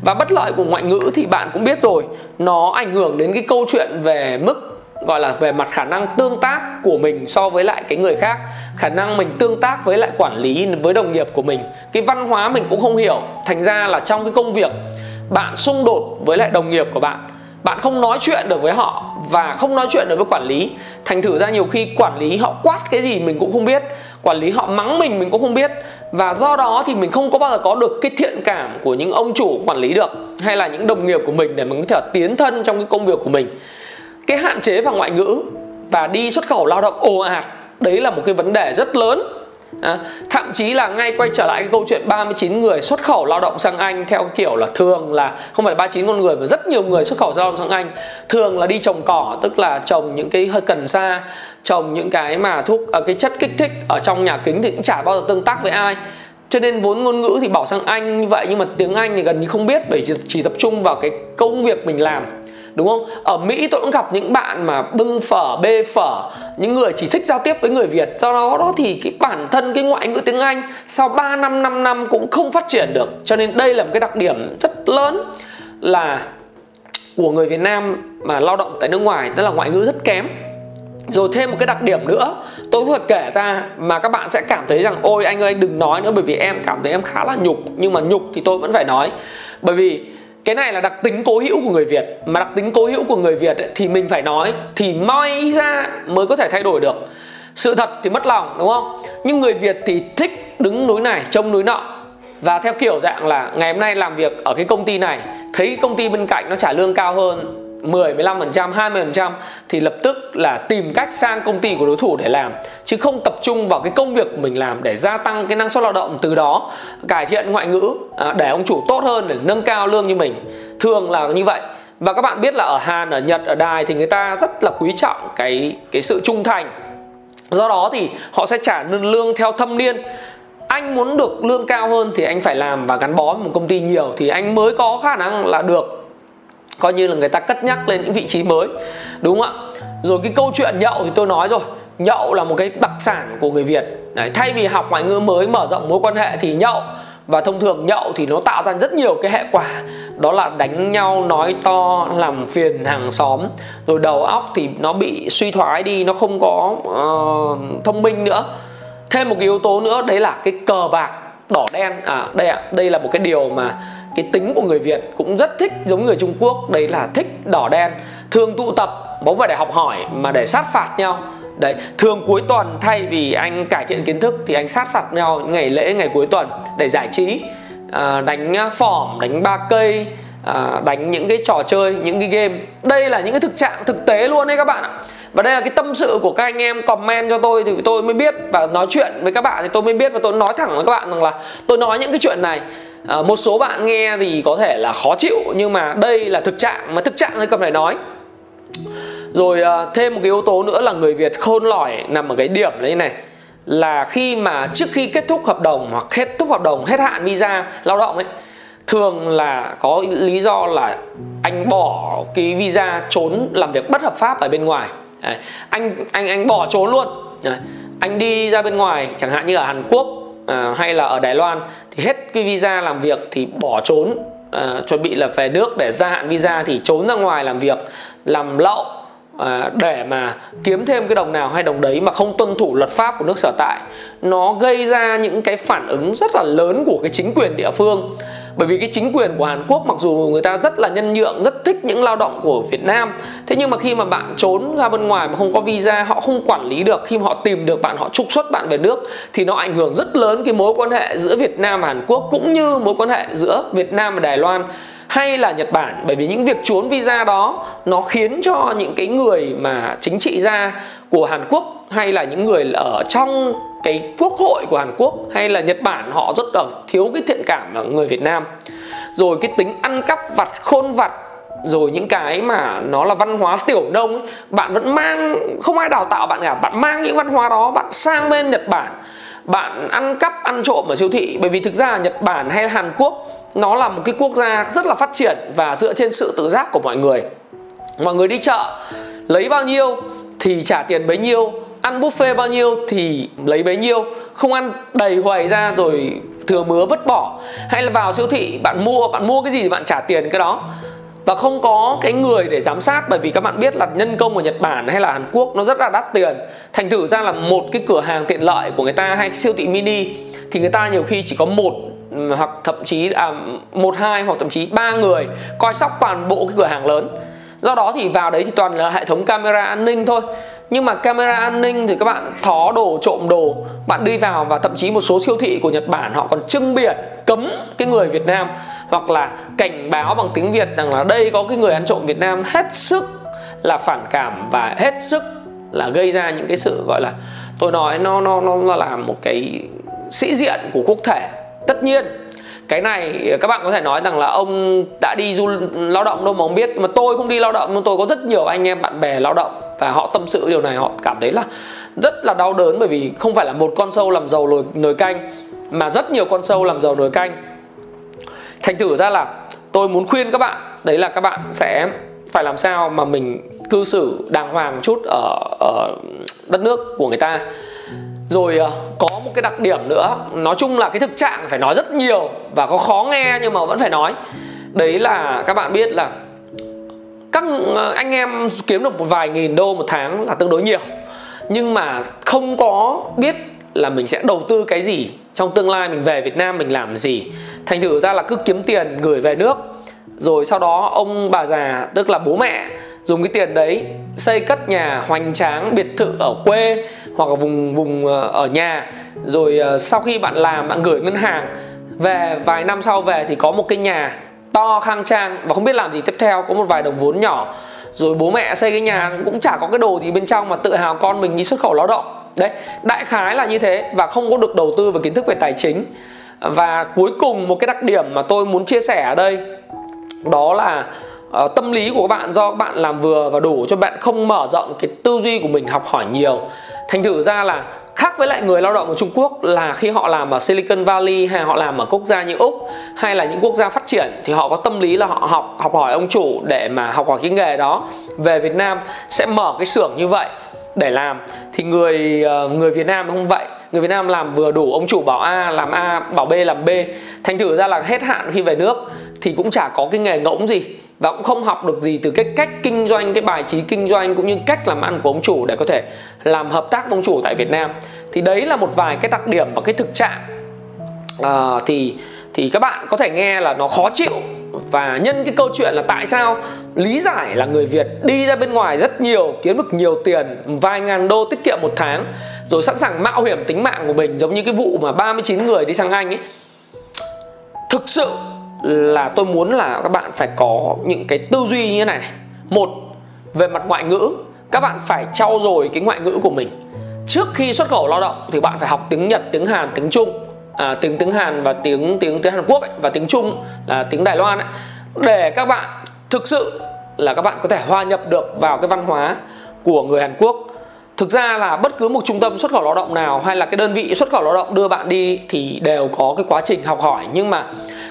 [0.01, 2.03] Và bất lợi của ngoại ngữ thì bạn cũng biết rồi,
[2.39, 6.05] nó ảnh hưởng đến cái câu chuyện về mức, gọi là về mặt khả năng
[6.17, 8.37] tương tác của mình so với lại cái người khác,
[8.77, 11.59] khả năng mình tương tác với lại quản lý với đồng nghiệp của mình.
[11.93, 14.71] Cái văn hóa mình cũng không hiểu, thành ra là trong cái công việc
[15.29, 17.30] bạn xung đột với lại đồng nghiệp của bạn
[17.63, 20.69] bạn không nói chuyện được với họ và không nói chuyện được với quản lý.
[21.05, 23.83] Thành thử ra nhiều khi quản lý họ quát cái gì mình cũng không biết,
[24.23, 25.71] quản lý họ mắng mình mình cũng không biết.
[26.11, 28.93] Và do đó thì mình không có bao giờ có được cái thiện cảm của
[28.93, 31.81] những ông chủ quản lý được, hay là những đồng nghiệp của mình để mình
[31.81, 33.59] có thể tiến thân trong cái công việc của mình.
[34.27, 35.41] Cái hạn chế vào ngoại ngữ
[35.91, 37.45] và đi xuất khẩu lao động ồ ạt,
[37.79, 39.40] đấy là một cái vấn đề rất lớn.
[39.81, 39.99] À,
[40.29, 43.39] thậm chí là ngay quay trở lại cái câu chuyện 39 người xuất khẩu lao
[43.39, 46.45] động sang Anh theo cái kiểu là thường là không phải 39 con người mà
[46.45, 47.91] rất nhiều người xuất khẩu lao động sang Anh.
[48.29, 51.21] Thường là đi trồng cỏ tức là trồng những cái hơi cần sa
[51.63, 54.71] trồng những cái mà thuốc ở cái chất kích thích ở trong nhà kính thì
[54.71, 55.95] cũng chả bao giờ tương tác với ai.
[56.49, 59.15] Cho nên vốn ngôn ngữ thì bảo sang Anh như vậy nhưng mà tiếng Anh
[59.15, 62.01] thì gần như không biết bởi chỉ, chỉ tập trung vào cái công việc mình
[62.01, 62.40] làm
[62.75, 63.05] đúng không?
[63.23, 67.07] Ở mỹ tôi cũng gặp những bạn mà bưng phở, bê phở, những người chỉ
[67.07, 68.09] thích giao tiếp với người việt.
[68.19, 71.61] Do đó đó thì cái bản thân, cái ngoại ngữ tiếng anh sau 3 năm
[71.61, 73.09] 5 năm cũng không phát triển được.
[73.23, 75.23] Cho nên đây là một cái đặc điểm rất lớn
[75.81, 76.25] là
[77.17, 80.03] của người việt nam mà lao động tại nước ngoài, tức là ngoại ngữ rất
[80.03, 80.27] kém.
[81.07, 82.35] Rồi thêm một cái đặc điểm nữa,
[82.71, 85.53] tôi có thể kể ra mà các bạn sẽ cảm thấy rằng, ôi, anh ơi
[85.53, 87.57] anh đừng nói nữa, bởi vì em cảm thấy em khá là nhục.
[87.77, 89.11] Nhưng mà nhục thì tôi vẫn phải nói.
[89.61, 90.05] Bởi vì
[90.45, 92.05] cái này là đặc tính cố hữu của người Việt.
[92.25, 95.51] Mà đặc tính cố hữu của người Việt ấy, thì mình phải nói thì moi
[95.51, 96.95] ra mới có thể thay đổi được.
[97.55, 99.01] Sự thật thì mất lòng đúng không?
[99.23, 101.97] Nhưng người Việt thì thích đứng núi này trông núi nọ.
[102.41, 105.19] Và theo kiểu dạng là ngày hôm nay làm việc ở cái công ty này
[105.53, 109.31] thấy công ty bên cạnh nó trả lương cao hơn 10, 15%, 20%
[109.69, 112.51] thì lập tức là tìm cách sang công ty của đối thủ để làm
[112.85, 115.69] chứ không tập trung vào cái công việc mình làm để gia tăng cái năng
[115.69, 116.71] suất lao động từ đó
[117.07, 120.15] cải thiện ngoại ngữ à, để ông chủ tốt hơn để nâng cao lương như
[120.15, 120.35] mình.
[120.79, 121.61] Thường là như vậy.
[121.99, 124.63] Và các bạn biết là ở Hàn, ở Nhật, ở Đài thì người ta rất
[124.63, 126.69] là quý trọng cái cái sự trung thành.
[127.49, 129.97] Do đó thì họ sẽ trả lương theo thâm niên.
[130.67, 133.51] Anh muốn được lương cao hơn thì anh phải làm và gắn bó với một
[133.53, 136.00] công ty nhiều thì anh mới có khả năng là được
[136.79, 138.67] coi như là người ta cất nhắc lên những vị trí mới
[139.21, 139.83] đúng không ạ?
[140.03, 141.59] Rồi cái câu chuyện nhậu thì tôi nói rồi
[141.97, 143.83] nhậu là một cái đặc sản của người việt.
[144.13, 146.81] Đấy, thay vì học ngoại ngữ mới mở rộng mối quan hệ thì nhậu.
[147.27, 149.83] Và thông thường nhậu thì nó tạo ra rất nhiều cái hệ quả.
[150.17, 153.41] Đó là đánh nhau nói to làm phiền hàng xóm.
[153.87, 158.23] Rồi đầu óc thì nó bị suy thoái đi nó không có uh, thông minh
[158.23, 158.43] nữa.
[159.09, 161.11] Thêm một cái yếu tố nữa đấy là cái cờ bạc
[161.51, 161.93] đỏ đen.
[162.05, 163.75] À đây ạ đây là một cái điều mà
[164.15, 166.69] cái tính của người Việt cũng rất thích giống người Trung Quốc.
[166.69, 167.91] Đấy là thích đỏ đen.
[168.31, 168.89] Thường tụ tập
[169.25, 171.19] bóng phải để học hỏi mà để sát phạt nhau.
[171.57, 175.13] Đấy thường cuối tuần thay vì anh cải thiện kiến thức thì anh sát phạt
[175.13, 177.43] nhau những ngày lễ ngày cuối tuần để giải trí.
[177.91, 180.07] À, đánh à, phỏm đánh ba cây
[180.45, 182.55] à, đánh những cái trò chơi những cái game.
[182.83, 184.89] Đây là những cái thực trạng thực tế luôn đấy các bạn ạ
[185.33, 188.01] và đây là cái tâm sự của các anh em comment cho tôi thì tôi
[188.01, 190.53] mới biết và nói chuyện với các bạn thì tôi mới biết và tôi nói
[190.57, 191.33] thẳng với các bạn rằng là
[191.67, 192.61] tôi nói những cái chuyện này.
[193.07, 196.41] À, một số bạn nghe thì có thể là khó chịu nhưng mà đây là
[196.41, 197.95] thực trạng mà thực trạng thì cần phải nói.
[199.33, 202.35] Rồi à, thêm một cái yếu tố nữa là người việt khôn lỏi nằm ở
[202.35, 203.11] cái điểm đấy này
[203.65, 206.99] là khi mà trước khi kết thúc hợp đồng hoặc kết thúc hợp đồng hết
[206.99, 208.25] hạn visa lao động ấy
[208.87, 210.97] thường là có lý do là
[211.43, 214.89] anh bỏ cái visa trốn làm việc bất hợp pháp ở bên ngoài.
[215.21, 215.35] Đấy.
[215.69, 217.07] anh anh anh bỏ trốn luôn
[217.43, 217.57] Đấy.
[217.99, 220.07] anh đi ra bên ngoài chẳng hạn như ở Hàn Quốc
[220.47, 221.59] à, hay là ở Đài Loan
[221.91, 224.17] thì hết cái visa làm việc thì bỏ trốn
[224.51, 227.59] à, chuẩn bị là về nước để gia hạn visa thì trốn ra ngoài làm
[227.59, 227.77] việc
[228.25, 228.85] làm lậu
[229.37, 232.75] à, để mà kiếm thêm cái đồng nào hay đồng đấy mà không tuân thủ
[232.75, 233.81] luật pháp của nước sở tại
[234.21, 237.71] nó gây ra những cái phản ứng rất là lớn của cái chính quyền địa
[237.71, 238.17] phương
[238.55, 241.13] bởi vì cái chính quyền của Hàn Quốc mặc dù người ta rất là nhân
[241.13, 243.13] nhượng, rất thích những lao động của Việt Nam,
[243.47, 246.19] thế nhưng mà khi mà bạn trốn ra bên ngoài mà không có visa, họ
[246.19, 248.77] không quản lý được, khi mà họ tìm được bạn, họ trục xuất bạn về
[248.77, 251.87] nước, thì nó ảnh hưởng rất lớn cái mối quan hệ giữa Việt Nam và
[251.87, 254.63] Hàn Quốc, cũng như mối quan hệ giữa Việt Nam và Đài Loan
[255.07, 256.03] hay là Nhật Bản.
[256.07, 260.19] Bởi vì những việc trốn visa đó, nó khiến cho những cái người mà chính
[260.19, 264.77] trị gia của Hàn Quốc hay là những người ở trong cái quốc hội của
[264.77, 268.07] Hàn Quốc hay là Nhật Bản họ rất là thiếu cái thiện cảm ở người
[268.07, 268.45] Việt Nam.
[269.15, 271.11] Rồi cái tính ăn cắp vặt khôn vặt
[271.65, 275.77] rồi những cái mà nó là văn hóa tiểu nông ấy, bạn vẫn mang không
[275.77, 278.67] ai đào tạo bạn cả bạn mang những văn hóa đó bạn sang bên Nhật
[278.67, 278.91] Bản
[279.43, 281.37] bạn ăn cắp ăn trộm ở siêu thị.
[281.41, 284.65] Bởi vì thực ra Nhật Bản hay Hàn Quốc nó là một cái quốc gia
[284.73, 287.23] rất là phát triển và dựa trên sự tự giác của mọi người.
[288.03, 288.79] Mọi người đi chợ
[289.27, 289.95] lấy bao nhiêu
[290.39, 294.05] thì trả tiền bấy nhiêu ăn buffet bao nhiêu thì lấy bấy nhiêu.
[294.33, 297.39] Không ăn đầy hoài ra rồi thừa mứa vứt bỏ.
[297.69, 300.29] Hay là vào siêu thị bạn mua bạn mua cái gì thì bạn trả tiền
[300.29, 300.63] cái đó.
[301.25, 304.17] Và không có cái người để giám sát bởi vì các bạn biết là nhân
[304.17, 306.37] công ở Nhật Bản hay là Hàn Quốc nó rất là đắt tiền.
[306.73, 309.53] Thành thử ra là một cái cửa hàng tiện lợi của người ta hay siêu
[309.57, 310.07] thị mini
[310.51, 311.73] thì người ta nhiều khi chỉ có một
[312.11, 313.31] ừ, hoặc thậm chí à,
[313.73, 315.27] một hai hoặc thậm chí ba người
[315.59, 317.07] coi sóc toàn bộ cái cửa hàng lớn.
[317.61, 320.21] Do đó thì vào đấy thì toàn là hệ thống camera an ninh thôi
[320.71, 323.55] nhưng mà camera an ninh thì các bạn thó đồ, trộm đồ.
[323.87, 326.47] Bạn đi vào và thậm chí một số siêu thị của Nhật Bản họ còn
[326.47, 327.47] trưng biển cấm
[327.77, 328.47] cái người Việt Nam
[328.89, 332.05] hoặc là cảnh báo bằng tiếng Việt rằng là đây có cái người ăn trộm
[332.05, 333.03] Việt Nam hết sức
[333.63, 335.23] là phản cảm và hết sức
[335.71, 337.11] là gây ra những cái sự, gọi là,
[337.59, 339.61] tôi nói nó nó nó là một cái
[340.11, 341.29] sĩ diện của quốc thể.
[341.67, 342.05] Tất nhiên,
[342.67, 346.25] cái này các bạn có thể nói rằng là ông đã đi du, lao động
[346.25, 346.77] đâu mà ông biết.
[346.77, 349.19] Mà tôi không đi lao động, nhưng tôi có rất nhiều anh em bạn bè
[349.19, 351.43] lao động và họ tâm sự điều này họ cảm thấy là
[352.03, 354.63] rất là đau đớn bởi vì không phải là một con sâu làm giàu nồi,
[354.73, 355.33] nồi canh
[355.71, 357.43] mà rất nhiều con sâu làm giàu nồi canh.
[358.61, 359.33] Thành thử ra là
[359.71, 361.87] tôi muốn khuyên các bạn đấy là các bạn sẽ
[362.31, 365.95] phải làm sao mà mình cư xử đàng hoàng một chút ở, ở
[366.47, 367.39] đất nước của người ta.
[368.29, 371.59] Rồi ờ, có một cái đặc điểm nữa nói chung là cái thực trạng phải
[371.59, 374.13] nói rất nhiều và có khó nghe nhưng mà vẫn phải nói.
[374.73, 376.11] Đấy là các bạn biết là
[377.31, 377.43] các
[377.75, 380.79] ờ, anh em kiếm được một vài nghìn đô một tháng là tương đối nhiều.
[381.49, 383.35] Nhưng mà không có biết
[383.73, 386.69] là mình sẽ đầu tư cái gì trong tương lai, mình về Việt Nam mình
[386.69, 387.23] làm gì.
[387.65, 389.57] Thành thử ra là cứ kiếm tiền gửi về nước,
[390.17, 392.67] rồi sau đó ông bà già, tức là bố mẹ,
[393.03, 393.85] dùng cái tiền đấy
[394.17, 396.83] xây cất nhà hoành tráng biệt thự ở quê
[397.15, 398.91] hoặc ở vùng vùng ờ, ở nhà.
[399.25, 401.47] Rồi ờ, sau khi bạn làm, bạn gửi ngân hàng,
[401.97, 404.17] về vài năm sau về thì có một cái nhà
[404.53, 405.37] to khang trang.
[405.45, 407.53] Và không biết làm gì tiếp theo có một vài đồng vốn nhỏ.
[407.93, 410.55] Rồi bố mẹ xây cái nhà cũng chả có cái đồ gì bên trong mà
[410.55, 412.17] tự hào con mình đi xuất khẩu lao động.
[412.35, 412.49] Đấy
[412.83, 415.35] đại khái là như thế và không có được đầu tư về kiến thức về
[415.35, 415.85] tài chính.
[416.39, 419.39] Và cuối cùng một cái đặc điểm mà tôi muốn chia sẻ ở đây
[420.31, 420.85] đó là
[421.43, 423.97] uh, tâm lý của các bạn do các bạn làm vừa và đủ cho bạn
[423.99, 426.39] không mở rộng cái tư duy của mình học hỏi nhiều.
[426.89, 427.63] Thành thử ra là
[427.95, 430.83] khác với lại người lao động ở Trung Quốc là khi họ làm ở Silicon
[430.83, 433.85] Valley hay họ làm ở quốc gia như Úc hay là những quốc gia phát
[433.85, 436.91] triển thì họ có tâm lý là họ học học hỏi ông chủ để mà
[436.91, 437.87] học hỏi cái nghề đó.
[438.17, 440.27] Về Việt Nam sẽ mở cái xưởng như vậy
[440.75, 441.21] để làm.
[441.53, 443.45] Thì người ờ, người Việt Nam không vậy.
[443.71, 446.65] Người Việt Nam làm vừa đủ ông chủ bảo A làm A, bảo B làm
[446.65, 446.69] B.
[447.23, 450.19] Thành thử ra là hết hạn khi về nước thì cũng chả có cái nghề
[450.19, 450.63] ngỗng gì
[451.01, 453.87] và cũng không học được gì từ cái cách kinh doanh cái bài trí kinh
[453.87, 455.81] doanh cũng như cách làm ăn của ông chủ để có thể
[456.23, 457.71] làm hợp tác với ông chủ tại Việt Nam.
[458.11, 460.21] Thì đấy là một vài cái đặc điểm và cái thực trạng.
[461.23, 461.95] À, thì
[462.33, 464.11] thì các bạn có thể nghe là nó khó chịu.
[464.71, 466.37] Và nhân cái câu chuyện là tại sao
[466.75, 470.37] lý giải là người Việt đi ra bên ngoài rất nhiều kiếm được nhiều tiền
[470.45, 472.05] vài ngàn đô tiết kiệm một tháng
[472.49, 475.45] rồi sẵn sàng mạo hiểm tính mạng của mình giống như cái vụ mà 39
[475.45, 476.19] người đi sang Anh ấy.
[477.69, 478.07] Thực sự
[478.63, 481.97] là tôi muốn là các bạn phải có những cái tư duy như thế này,
[481.97, 482.09] này.
[482.49, 482.69] một
[483.33, 484.11] về mặt ngoại ngữ
[484.51, 486.49] các bạn phải trau dồi cái ngoại ngữ của mình
[487.07, 489.89] trước khi xuất khẩu lao động thì bạn phải học tiếng nhật tiếng hàn tiếng
[489.89, 493.43] trung à, tiếng tiếng hàn và tiếng tiếng tiếng hàn quốc ấy, và tiếng trung
[493.67, 494.47] là tiếng đài loan ấy,
[494.95, 495.65] để các bạn
[496.09, 496.61] thực sự
[496.97, 499.15] là các bạn có thể hòa nhập được vào cái văn hóa
[499.63, 500.35] của người hàn quốc
[501.01, 503.45] thực ra là bất cứ một trung tâm xuất khẩu lao động nào hay là
[503.45, 506.41] cái đơn vị xuất khẩu lao động đưa bạn đi thì đều có cái quá
[506.45, 507.07] trình học hỏi.
[507.13, 507.45] Nhưng mà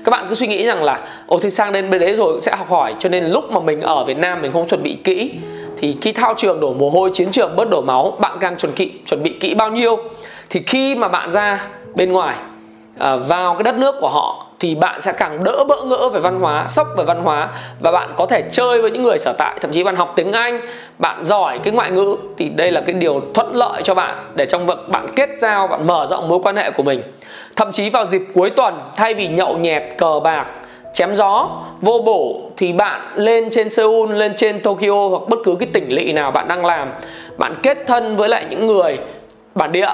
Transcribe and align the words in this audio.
các 0.05 0.11
bạn 0.11 0.27
cứ 0.29 0.35
suy 0.35 0.47
nghĩ 0.47 0.67
rằng 0.67 0.83
là 0.83 1.01
ồ 1.27 1.39
thì 1.39 1.51
sang 1.51 1.73
đến 1.73 1.91
bên 1.91 2.01
đấy 2.01 2.17
rồi 2.17 2.41
sẽ 2.41 2.57
học 2.57 2.71
hỏi 2.71 2.95
cho 2.99 3.09
nên 3.09 3.25
lúc 3.25 3.51
mà 3.51 3.61
mình 3.61 3.81
ở 3.81 4.05
Việt 4.05 4.19
Nam 4.19 4.43
mình 4.43 4.53
không 4.53 4.69
chuẩn 4.69 4.83
bị 4.83 4.97
kỹ 5.05 5.31
thì 5.79 5.97
khi 6.01 6.13
thao 6.13 6.35
trường 6.37 6.61
đổ 6.61 6.75
mồ 6.75 6.91
hôi 6.91 7.11
chiến 7.15 7.29
trường 7.33 7.57
bớt 7.57 7.71
đổ 7.71 7.81
máu 7.81 8.17
bạn 8.21 8.37
càng 8.41 8.57
chuẩn 8.57 8.73
kỹ 8.73 8.93
chuẩn 9.07 9.23
bị 9.23 9.31
kỹ 9.41 9.55
bao 9.55 9.71
nhiêu? 9.71 9.99
Thì 10.51 10.63
khi 10.67 10.95
mà 10.95 11.09
bạn 11.09 11.33
ra 11.33 11.67
bên 11.95 12.13
ngoài 12.13 12.37
à, 12.99 13.17
vào 13.17 13.55
cái 13.55 13.63
đất 13.63 13.75
nước 13.75 13.95
của 14.01 14.09
họ 14.09 14.47
thì 14.61 14.75
bạn 14.75 15.01
sẽ 15.01 15.13
càng 15.13 15.45
đỡ 15.45 15.65
bỡ 15.69 15.83
ngỡ 15.85 16.09
về 16.09 16.21
văn 16.21 16.41
hóa, 16.41 16.67
sốc 16.69 16.87
về 16.97 17.05
văn 17.05 17.23
hóa 17.25 17.49
và 17.81 17.93
bạn 17.93 18.15
có 18.17 18.27
thể 18.27 18.43
chơi 18.51 18.83
với 18.83 18.91
những 18.91 19.03
người 19.03 19.19
sở 19.19 19.33
tại. 19.39 19.59
Thậm 19.61 19.73
chí 19.73 19.85
bạn 19.85 19.97
học 19.97 20.13
tiếng 20.17 20.33
anh, 20.33 20.61
bạn 20.99 21.25
giỏi 21.25 21.59
cái 21.65 21.73
ngoại 21.73 21.91
ngữ 21.91 22.17
thì 22.39 22.49
đây 22.49 22.73
là 22.73 22.81
cái 22.81 22.95
điều 22.95 23.21
thuận 23.35 23.55
lợi 23.55 23.83
cho 23.83 23.95
bạn 23.95 24.33
để 24.35 24.47
trong 24.47 24.67
việc 24.67 24.89
bạn 24.89 25.07
kết 25.17 25.29
giao, 25.39 25.67
bạn 25.67 25.87
mở 25.87 26.07
rộng 26.07 26.29
mối 26.29 26.39
quan 26.43 26.57
hệ 26.57 26.71
của 26.71 26.83
mình. 26.83 27.03
Thậm 27.57 27.73
chí 27.73 27.91
vào 27.91 28.07
dịp 28.07 28.23
cuối 28.35 28.51
tuần, 28.51 28.81
thay 28.97 29.15
vì 29.15 29.29
nhậu 29.29 29.57
nhẹt, 29.57 29.83
cờ 29.99 30.21
bạc, 30.25 30.47
chém 30.95 31.15
gió, 31.15 31.49
vô 31.81 32.03
bổ 32.07 32.41
thì 32.57 32.73
bạn 32.73 33.01
lên 33.15 33.51
trên 33.51 33.71
Seoul, 33.71 34.13
lên 34.13 34.33
trên 34.37 34.61
Tokyo 34.61 35.09
hoặc 35.11 35.23
bất 35.29 35.39
cứ 35.45 35.57
cái 35.61 35.69
tỉnh 35.73 35.89
lỵ 35.89 36.13
nào 36.13 36.31
bạn 36.31 36.49
đang 36.49 36.65
làm. 36.67 36.93
Bạn 37.39 37.55
kết 37.63 37.79
thân 37.87 38.17
với 38.17 38.29
lại 38.29 38.47
những 38.51 38.67
người 38.67 38.99
bản 39.55 39.73
địa 39.73 39.89